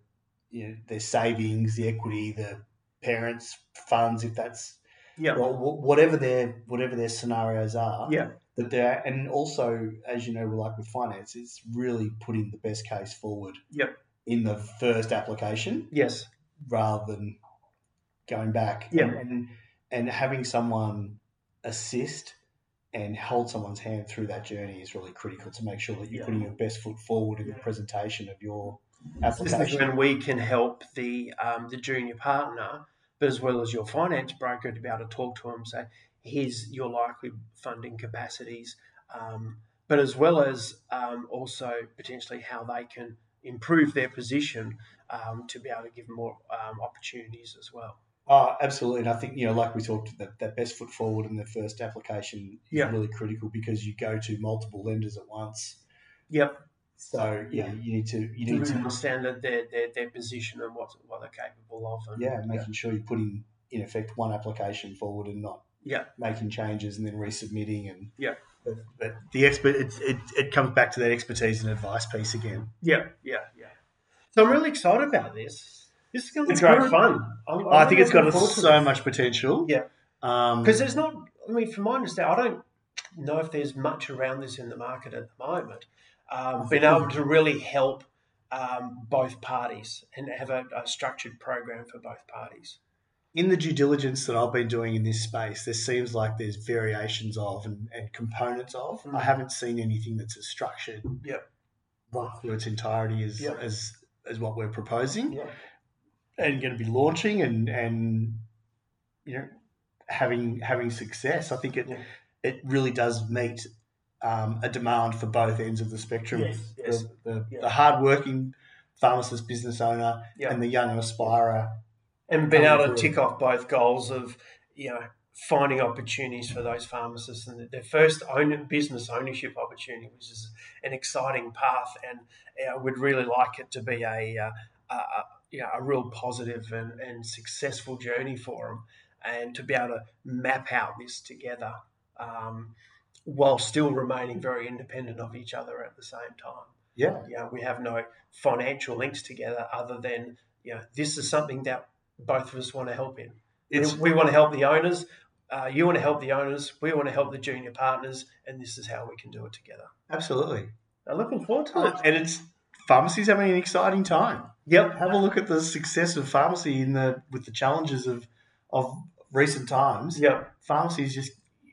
you 0.49 0.67
know, 0.67 0.75
their 0.87 0.99
savings, 0.99 1.75
the 1.75 1.87
equity, 1.87 2.31
the 2.31 2.59
parents' 3.03 3.57
funds, 3.87 4.23
if 4.23 4.33
that's, 4.35 4.79
Yeah. 5.17 5.35
wh- 5.35 5.79
whatever 5.83 6.17
their 6.17 6.63
whatever 6.67 6.95
their 6.95 7.09
scenarios 7.09 7.75
are. 7.75 8.07
Yeah. 8.11 8.31
That 8.57 8.71
they're, 8.71 9.01
and 9.05 9.29
also, 9.29 9.91
as 10.07 10.25
you 10.25 10.33
know, 10.33 10.45
like 10.47 10.77
with 10.77 10.87
finance, 10.87 11.35
it's 11.35 11.61
really 11.73 12.09
putting 12.21 12.51
the 12.51 12.57
best 12.57 12.87
case 12.87 13.13
forward. 13.13 13.55
Yep. 13.71 13.89
In 14.25 14.43
the 14.43 14.55
first 14.79 15.11
application 15.11 15.87
Yes. 15.91 16.25
rather 16.67 17.13
than 17.15 17.37
going 18.27 18.51
back. 18.51 18.87
Yeah. 18.91 19.05
And, 19.05 19.49
and 19.91 20.09
having 20.09 20.43
someone 20.43 21.19
assist 21.63 22.33
and 22.93 23.15
hold 23.17 23.49
someone's 23.49 23.79
hand 23.79 24.07
through 24.07 24.27
that 24.27 24.45
journey 24.45 24.81
is 24.81 24.95
really 24.95 25.11
critical 25.11 25.51
to 25.51 25.63
make 25.65 25.79
sure 25.79 25.95
that 25.97 26.09
you're 26.09 26.21
Yeah. 26.21 26.25
putting 26.25 26.41
your 26.41 26.51
best 26.51 26.79
foot 26.79 26.97
forward 26.99 27.39
in 27.39 27.47
the 27.49 27.55
presentation 27.55 28.29
of 28.29 28.41
your 28.41 28.79
This 29.21 29.39
is 29.41 29.53
application. 29.53 29.87
when 29.89 29.97
we 29.97 30.17
can 30.19 30.37
help 30.37 30.83
the 30.95 31.33
um, 31.33 31.67
the 31.69 31.77
junior 31.77 32.15
partner, 32.15 32.85
but 33.19 33.27
as 33.27 33.39
well 33.41 33.61
as 33.61 33.73
your 33.73 33.85
finance 33.85 34.33
broker 34.33 34.71
to 34.71 34.79
be 34.81 34.87
able 34.89 34.99
to 34.99 35.15
talk 35.15 35.35
to 35.41 35.51
them, 35.51 35.65
say, 35.65 35.85
here's 36.21 36.71
your 36.71 36.89
likely 36.89 37.31
funding 37.61 37.97
capacities, 37.97 38.75
um, 39.13 39.57
but 39.87 39.99
as 39.99 40.15
well 40.15 40.41
as 40.41 40.77
um, 40.89 41.27
also 41.29 41.71
potentially 41.97 42.39
how 42.41 42.63
they 42.63 42.85
can 42.85 43.17
improve 43.45 43.93
their 43.93 44.09
position 44.09 44.77
um, 45.09 45.45
to 45.47 45.59
be 45.59 45.69
able 45.69 45.83
to 45.83 45.89
give 45.95 46.09
more 46.09 46.37
um, 46.51 46.81
opportunities 46.81 47.55
as 47.59 47.71
well. 47.73 47.97
Oh, 48.27 48.55
absolutely. 48.59 49.01
And 49.01 49.09
I 49.09 49.13
think, 49.13 49.37
you 49.37 49.45
know, 49.45 49.53
like 49.53 49.75
we 49.75 49.81
talked, 49.81 50.17
that, 50.17 50.39
that 50.39 50.55
best 50.55 50.75
foot 50.77 50.89
forward 50.89 51.27
in 51.27 51.35
the 51.35 51.45
first 51.45 51.79
application 51.79 52.59
is 52.71 52.91
really 52.91 53.07
critical 53.07 53.49
because 53.49 53.85
you 53.85 53.93
go 53.95 54.17
to 54.17 54.37
multiple 54.39 54.83
lenders 54.83 55.15
at 55.15 55.27
once. 55.29 55.75
Yep. 56.29 56.57
So, 56.97 57.45
yeah, 57.51 57.71
you 57.71 57.93
need 57.93 58.07
to, 58.07 58.29
you 58.35 58.45
need 58.53 58.65
to, 58.65 58.73
understand 58.73 59.25
that 59.25 59.41
their, 59.41 59.65
their, 59.69 59.89
their 59.93 60.09
position 60.09 60.61
and 60.61 60.73
what, 60.73 60.89
what 61.07 61.21
they're 61.21 61.29
capable 61.29 61.85
of. 61.93 62.13
And, 62.13 62.21
yeah, 62.21 62.41
making 62.45 62.73
sure 62.73 62.93
you're 62.93 63.03
putting, 63.03 63.43
in 63.69 63.81
effect, 63.81 64.13
one 64.15 64.33
application 64.33 64.95
forward 64.95 65.27
and 65.27 65.41
not 65.43 65.61
Yeah. 65.83 66.05
making 66.17 66.49
changes 66.49 66.97
and 66.97 67.05
then 67.05 67.15
resubmitting. 67.15 67.91
And 67.91 68.11
Yeah. 68.17 68.35
But, 68.99 69.15
the 69.31 69.45
expert, 69.45 69.75
it, 69.75 69.93
it, 70.01 70.17
it 70.37 70.51
comes 70.51 70.71
back 70.71 70.91
to 70.93 70.99
that 71.01 71.11
expertise 71.11 71.63
and 71.63 71.71
advice 71.71 72.05
piece 72.05 72.33
again. 72.33 72.69
Yeah, 72.81 73.07
yeah, 73.23 73.37
yeah. 73.57 73.67
So 74.31 74.43
I'm 74.43 74.51
really 74.51 74.69
excited 74.69 75.07
about 75.07 75.33
this. 75.33 75.87
This 76.13 76.25
is 76.25 76.31
going 76.31 76.47
to 76.47 76.53
be 76.53 76.59
great 76.59 76.89
fun. 76.89 77.25
I'm, 77.47 77.67
I 77.67 77.85
think 77.85 78.01
it's 78.01 78.11
got 78.11 78.31
so 78.31 78.81
much 78.81 79.03
potential. 79.03 79.65
Yeah. 79.69 79.83
Um, 80.21 80.63
because 80.63 80.79
there's 80.79 80.95
not. 80.95 81.13
I 81.47 81.51
mean, 81.51 81.71
from 81.71 81.83
my 81.83 81.95
understanding, 81.95 82.33
I 82.33 82.43
don't 82.43 82.63
know 83.17 83.39
if 83.39 83.51
there's 83.51 83.75
much 83.75 84.09
around 84.09 84.41
this 84.41 84.57
in 84.57 84.69
the 84.69 84.77
market 84.77 85.13
at 85.13 85.27
the 85.27 85.45
moment. 85.45 85.85
Um, 86.31 86.67
being 86.69 86.83
able 86.83 87.07
to 87.09 87.23
really 87.23 87.59
help 87.59 88.03
um, 88.51 89.05
both 89.09 89.41
parties 89.41 90.05
and 90.15 90.29
have 90.29 90.49
a, 90.49 90.63
a 90.75 90.87
structured 90.87 91.39
program 91.39 91.85
for 91.85 91.99
both 91.99 92.25
parties. 92.27 92.79
In 93.35 93.49
the 93.49 93.57
due 93.57 93.73
diligence 93.73 94.25
that 94.25 94.35
I've 94.35 94.53
been 94.53 94.69
doing 94.69 94.95
in 94.95 95.03
this 95.03 95.21
space, 95.21 95.65
there 95.65 95.73
seems 95.73 96.15
like 96.15 96.37
there's 96.37 96.55
variations 96.55 97.37
of 97.37 97.65
and, 97.65 97.89
and 97.93 98.11
components 98.13 98.73
of. 98.73 99.03
Mm. 99.03 99.13
I 99.15 99.21
haven't 99.21 99.51
seen 99.51 99.77
anything 99.77 100.15
that's 100.17 100.37
as 100.37 100.47
structured 100.47 101.03
Yep. 101.23 101.47
right 102.13 102.31
through 102.41 102.53
its 102.53 102.65
entirety 102.65 103.23
as 103.23 103.41
Yep. 103.41 103.59
as 103.59 103.91
as 104.27 104.39
what 104.39 104.55
we're 104.55 104.69
proposing 104.69 105.33
Yeah. 105.33 105.45
and 106.37 106.61
going 106.61 106.75
to 106.77 106.83
be 106.83 106.89
launching 106.89 107.41
and 107.41 107.69
and 107.69 108.39
you 109.25 109.33
know 109.37 109.47
having 110.07 110.61
having 110.61 110.89
success. 110.89 111.51
I 111.51 111.57
think 111.57 111.75
it 111.77 111.87
Yeah. 111.89 112.01
it 112.41 112.61
really 112.63 112.91
does 112.91 113.29
meet 113.29 113.67
um, 114.21 114.59
a 114.63 114.69
demand 114.69 115.13
for 115.15 115.27
both 115.27 115.59
ends 115.59 115.81
of 115.81 115.89
the 115.91 115.97
spectrum. 115.97 116.41
Yes, 116.41 116.73
yes. 116.77 117.03
The, 117.25 117.45
the, 117.51 117.57
the 117.61 117.69
hardworking 117.69 118.55
pharmacist 118.95 119.45
business 119.47 119.81
owner 119.81 120.23
and 120.39 120.63
the 120.63 120.67
young 120.67 120.97
aspirer. 120.97 121.69
And 122.29 122.49
being 122.49 122.63
Coming 122.63 122.85
able 122.85 122.95
to 122.95 123.01
tick 123.01 123.17
off 123.17 123.39
both 123.39 123.67
goals 123.67 124.11
of 124.11 124.37
you 124.75 124.89
know 124.89 125.01
finding 125.35 125.81
opportunities 125.81 126.49
for 126.49 126.61
those 126.61 126.85
pharmacists 126.85 127.45
and 127.47 127.69
their 127.69 127.83
first 127.83 128.23
own 128.33 128.65
business 128.69 129.09
ownership 129.09 129.57
opportunity, 129.57 130.09
which 130.13 130.31
is 130.31 130.49
an 130.83 130.93
exciting 130.93 131.51
path, 131.51 131.93
and 132.09 132.19
I 132.73 132.77
would 132.77 132.97
really 132.97 133.25
like 133.25 133.59
it 133.59 133.69
to 133.71 133.81
be 133.81 134.03
a, 134.03 134.37
uh, 134.37 134.51
a, 134.89 134.95
a 134.95 135.25
you 135.51 135.59
know 135.59 135.69
a 135.73 135.81
real 135.83 136.09
positive 136.09 136.71
and, 136.71 136.99
and 136.99 137.25
successful 137.25 137.97
journey 137.97 138.37
for 138.37 138.67
them, 138.69 138.83
and 139.23 139.55
to 139.55 139.63
be 139.63 139.73
able 139.73 139.89
to 139.89 140.03
map 140.23 140.71
out 140.71 140.93
this 140.99 141.19
together. 141.19 141.73
Um, 142.17 142.75
while 143.25 143.57
still 143.57 143.91
remaining 143.91 144.39
very 144.39 144.67
independent 144.67 145.19
of 145.19 145.35
each 145.35 145.53
other 145.53 145.83
at 145.83 145.95
the 145.95 146.03
same 146.03 146.35
time 146.41 146.67
Yeah. 146.95 147.23
you 147.27 147.35
know, 147.35 147.49
we 147.51 147.61
have 147.61 147.81
no 147.81 148.05
financial 148.31 148.95
links 148.95 149.23
together 149.23 149.67
other 149.73 149.99
than 149.99 150.37
you 150.63 150.75
know 150.75 150.81
this 150.95 151.17
is 151.17 151.27
something 151.29 151.63
that 151.63 151.87
both 152.19 152.53
of 152.53 152.59
us 152.59 152.73
want 152.73 152.89
to 152.89 152.95
help 152.95 153.19
in. 153.19 153.31
It's 153.69 153.93
we, 153.93 154.11
we 154.11 154.15
want 154.15 154.27
to 154.27 154.33
help 154.33 154.51
the 154.51 154.65
owners. 154.65 155.05
Uh, 155.49 155.69
you 155.71 155.85
want 155.85 155.95
to 155.95 156.01
help 156.01 156.21
the 156.21 156.31
owners. 156.31 156.73
We 156.81 156.93
want 156.93 157.07
to 157.07 157.13
help 157.13 157.31
the 157.31 157.37
junior 157.37 157.71
partners, 157.71 158.25
and 158.47 158.59
this 158.59 158.77
is 158.77 158.87
how 158.87 159.07
we 159.09 159.15
can 159.15 159.31
do 159.31 159.45
it 159.45 159.53
together. 159.53 159.85
absolutely. 160.09 160.69
I'm 161.07 161.17
looking 161.17 161.45
forward 161.45 161.67
to 161.67 161.85
it. 161.85 161.93
and 162.03 162.15
it's 162.15 162.41
pharmacy's 162.87 163.27
having 163.27 163.51
an 163.51 163.57
exciting 163.57 164.03
time. 164.03 164.43
Yep. 164.67 164.97
Have 164.97 165.11
a 165.11 165.17
look 165.17 165.37
at 165.37 165.47
the 165.47 165.61
success 165.61 166.15
of 166.17 166.27
pharmacy 166.27 166.81
in 166.81 166.93
the 166.93 167.21
with 167.31 167.45
the 167.45 167.51
challenges 167.51 168.07
of 168.07 168.27
of 168.71 168.91
recent 169.31 169.69
times. 169.69 170.19
Yep. 170.19 170.51
Pharmacy 170.61 171.03
is 171.03 171.13
just 171.13 171.31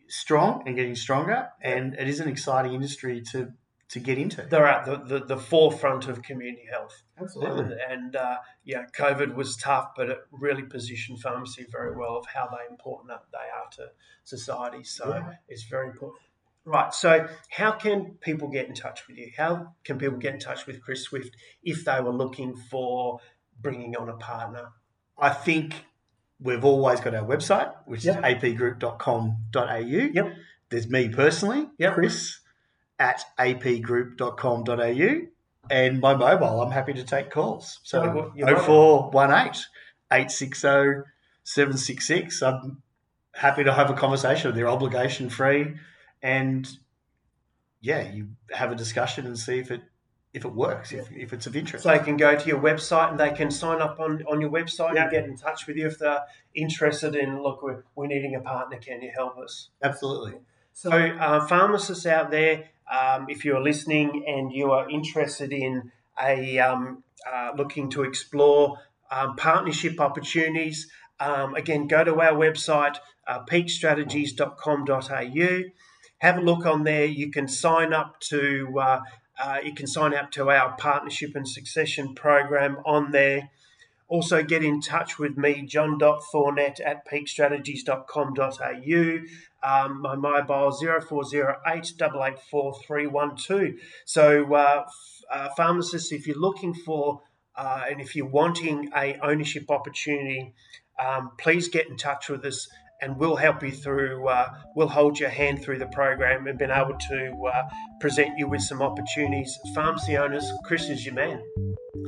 strong 0.08 0.64
and 0.66 0.76
getting 0.76 0.94
stronger, 0.94 1.48
and 1.62 1.94
it 1.94 2.08
is 2.08 2.20
an 2.20 2.28
exciting 2.28 2.74
industry 2.74 3.22
to 3.32 3.52
to 3.92 4.00
get 4.00 4.18
into. 4.18 4.42
They're 4.42 4.66
at 4.66 4.84
the, 4.86 4.96
the, 5.18 5.24
the 5.24 5.36
forefront 5.36 6.08
of 6.08 6.22
community 6.22 6.64
health. 6.70 7.02
Absolutely. 7.20 7.62
And, 7.64 7.72
and 7.90 8.16
uh, 8.16 8.36
yeah, 8.64 8.84
COVID 8.96 9.34
was 9.34 9.56
tough, 9.56 9.90
but 9.96 10.08
it 10.08 10.18
really 10.30 10.62
positioned 10.62 11.20
pharmacy 11.20 11.66
very 11.70 11.94
well 11.96 12.16
of 12.16 12.26
how 12.26 12.48
they 12.48 12.70
important 12.70 13.08
that 13.08 13.24
they 13.32 13.38
are 13.38 13.70
to 13.76 13.92
society. 14.24 14.82
So 14.84 15.08
Yeah. 15.08 15.34
it's 15.48 15.64
very 15.64 15.88
important. 15.88 16.22
Right. 16.64 16.94
So, 16.94 17.26
how 17.50 17.72
can 17.72 18.18
people 18.20 18.46
get 18.48 18.68
in 18.68 18.74
touch 18.74 19.08
with 19.08 19.18
you? 19.18 19.32
How 19.36 19.74
can 19.82 19.98
people 19.98 20.18
get 20.18 20.34
in 20.34 20.38
touch 20.38 20.64
with 20.66 20.80
Chris 20.80 21.02
Swift 21.02 21.34
if 21.64 21.84
they 21.84 22.00
were 22.00 22.12
looking 22.12 22.54
for 22.54 23.18
bringing 23.60 23.96
on 23.96 24.08
a 24.08 24.14
partner? 24.16 24.68
I 25.18 25.30
think 25.30 25.74
we've 26.38 26.64
always 26.64 27.00
got 27.00 27.14
our 27.16 27.24
website, 27.26 27.72
which 27.86 28.04
Yep. 28.04 28.18
is 28.18 28.22
apgroup.com.au. 28.22 29.76
Yep. 29.76 30.34
There's 30.70 30.88
me 30.88 31.08
personally, 31.08 31.68
Yep. 31.78 31.94
Chris, 31.94 32.38
at 32.98 33.22
apgroup.com.au. 33.38 35.26
And 35.70 36.00
my 36.00 36.14
mobile, 36.14 36.60
I'm 36.60 36.72
happy 36.72 36.92
to 36.94 37.04
take 37.04 37.30
calls. 37.30 37.78
So 37.84 38.32
Yeah, 38.34 38.46
0418 38.46 39.62
860 40.10 41.02
766. 41.44 42.42
I'm 42.42 42.82
happy 43.34 43.64
to 43.64 43.72
have 43.72 43.90
a 43.90 43.94
conversation. 43.94 44.54
They're 44.54 44.68
obligation 44.68 45.30
free. 45.30 45.74
And 46.22 46.68
yeah, 47.80 48.10
you 48.12 48.28
have 48.50 48.72
a 48.72 48.74
discussion 48.74 49.26
and 49.26 49.38
see 49.38 49.58
if 49.58 49.70
it 49.70 49.82
if 50.32 50.46
it 50.46 50.54
works, 50.54 50.92
if, 50.92 51.12
if 51.12 51.32
it's 51.34 51.46
of 51.46 51.54
interest. 51.54 51.84
So 51.84 51.90
they 51.90 51.98
can 51.98 52.16
go 52.16 52.34
to 52.34 52.48
your 52.48 52.58
website 52.58 53.10
and 53.10 53.20
they 53.20 53.32
can 53.32 53.50
sign 53.50 53.82
up 53.82 54.00
on, 54.00 54.22
on 54.30 54.40
your 54.40 54.50
website 54.50 54.94
Yeah. 54.94 55.02
and 55.02 55.10
get 55.10 55.24
in 55.24 55.36
touch 55.36 55.66
with 55.66 55.76
you 55.76 55.86
if 55.86 55.98
they're 55.98 56.22
interested 56.54 57.14
in, 57.14 57.42
look, 57.42 57.62
we're, 57.62 57.84
we're 57.94 58.06
needing 58.06 58.34
a 58.34 58.40
partner. 58.40 58.78
Can 58.78 59.02
you 59.02 59.12
help 59.14 59.36
us? 59.36 59.68
Absolutely. 59.82 60.38
So, 60.72 60.90
uh, 60.90 61.46
pharmacists 61.46 62.06
out 62.06 62.30
there, 62.30 62.64
um, 62.90 63.26
if 63.28 63.44
you're 63.44 63.62
listening 63.62 64.24
and 64.26 64.50
you 64.52 64.72
are 64.72 64.88
interested 64.88 65.52
in 65.52 65.92
a 66.22 66.58
um, 66.58 67.04
uh, 67.30 67.50
looking 67.56 67.90
to 67.90 68.02
explore 68.02 68.78
um, 69.10 69.36
partnership 69.36 70.00
opportunities, 70.00 70.88
um, 71.20 71.54
again, 71.54 71.86
go 71.86 72.02
to 72.04 72.20
our 72.20 72.32
website, 72.32 72.96
uh, 73.26 73.44
peakstrategies.com.au. 73.44 75.62
Have 76.18 76.38
a 76.38 76.40
look 76.40 76.66
on 76.66 76.84
there. 76.84 77.04
You 77.04 77.30
can 77.30 77.48
sign 77.48 77.92
up 77.92 78.20
to 78.20 78.78
uh, 78.78 79.00
uh, 79.42 79.58
you 79.64 79.74
can 79.74 79.86
sign 79.86 80.14
up 80.14 80.30
to 80.32 80.50
our 80.50 80.76
partnership 80.76 81.34
and 81.34 81.48
succession 81.48 82.14
program 82.14 82.78
on 82.84 83.12
there. 83.12 83.50
Also, 84.12 84.42
get 84.42 84.62
in 84.62 84.82
touch 84.82 85.18
with 85.18 85.38
me, 85.38 85.62
john.thornett 85.62 86.80
at 86.80 87.08
peakstrategies.com.au. 87.08 89.66
Um, 89.66 90.02
my 90.02 90.16
mobile 90.16 90.70
0408 90.70 91.54
884 91.66 92.74
So, 94.04 94.52
uh, 94.52 94.84
uh, 95.30 95.48
pharmacists, 95.56 96.12
if 96.12 96.26
you're 96.26 96.36
looking 96.36 96.74
for 96.74 97.22
uh, 97.56 97.84
and 97.88 98.02
if 98.02 98.14
you're 98.14 98.26
wanting 98.26 98.90
a 98.94 99.18
ownership 99.22 99.70
opportunity, 99.70 100.52
um, 101.02 101.30
please 101.38 101.68
get 101.68 101.88
in 101.88 101.96
touch 101.96 102.28
with 102.28 102.44
us 102.44 102.68
and 103.00 103.16
we'll 103.16 103.36
help 103.36 103.62
you 103.62 103.72
through. 103.72 104.28
Uh, 104.28 104.50
we'll 104.76 104.88
hold 104.88 105.18
your 105.18 105.30
hand 105.30 105.62
through 105.62 105.78
the 105.78 105.86
program 105.86 106.46
and 106.46 106.58
been 106.58 106.70
able 106.70 106.98
to 107.08 107.46
uh, 107.46 107.62
present 107.98 108.36
you 108.36 108.46
with 108.46 108.60
some 108.60 108.82
opportunities. 108.82 109.58
Pharmacy 109.74 110.18
owners, 110.18 110.52
Chris 110.66 110.90
is 110.90 111.06
your 111.06 111.14
man. 111.14 111.42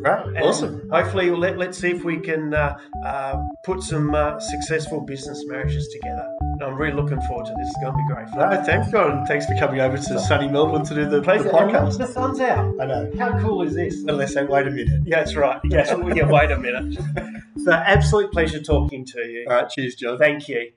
And 0.05 0.39
Awesome. 0.39 0.89
Hopefully, 0.91 1.31
let, 1.31 1.59
let's 1.59 1.79
see 1.79 1.91
if 1.91 2.05
we 2.05 2.19
can 2.19 2.55
uh, 2.55 2.77
uh, 3.05 3.37
put 3.65 3.83
some 3.83 4.15
uh, 4.15 4.39
successful 4.39 5.01
business 5.01 5.43
marriages 5.47 5.89
together. 5.89 6.29
And 6.41 6.63
I'm 6.63 6.75
really 6.77 6.95
looking 6.95 7.21
forward 7.23 7.47
to 7.47 7.55
this. 7.57 7.69
It's 7.69 7.79
going 7.83 7.93
to 7.93 7.99
be 7.99 8.15
great 8.15 8.29
fun. 8.29 8.51
No, 8.51 8.65
thanks, 8.65 8.93
and 8.93 9.27
thanks 9.27 9.47
for 9.47 9.57
coming 9.57 9.81
over 9.81 9.97
to 9.97 10.21
sunny 10.21 10.49
Melbourne 10.49 10.85
to 10.85 10.95
do 10.95 11.05
the, 11.09 11.21
the 11.21 11.27
podcast. 11.27 11.99
The 11.99 12.07
sun's 12.07 12.41
out. 12.41 12.75
I 12.81 12.87
know. 12.87 13.11
How 13.19 13.39
cool 13.41 13.63
is 13.63 13.75
this? 13.75 14.03
Unless 14.07 14.35
they 14.35 14.45
wait 14.45 14.67
a 14.67 14.71
minute. 14.71 15.03
Yeah, 15.07 15.21
that's 15.21 15.35
right. 15.37 15.61
Yes. 15.65 15.89
yeah, 16.15 16.27
wait 16.27 16.51
a 16.51 16.59
minute. 16.59 16.99
So, 17.65 17.73
absolute 17.73 18.31
pleasure 18.31 18.61
talking 18.61 19.07
to 19.07 19.21
you. 19.21 19.47
All 19.49 19.55
right, 19.55 19.69
cheers, 19.71 19.95
John. 19.95 20.19
Thank 20.19 20.49
you. 20.49 20.73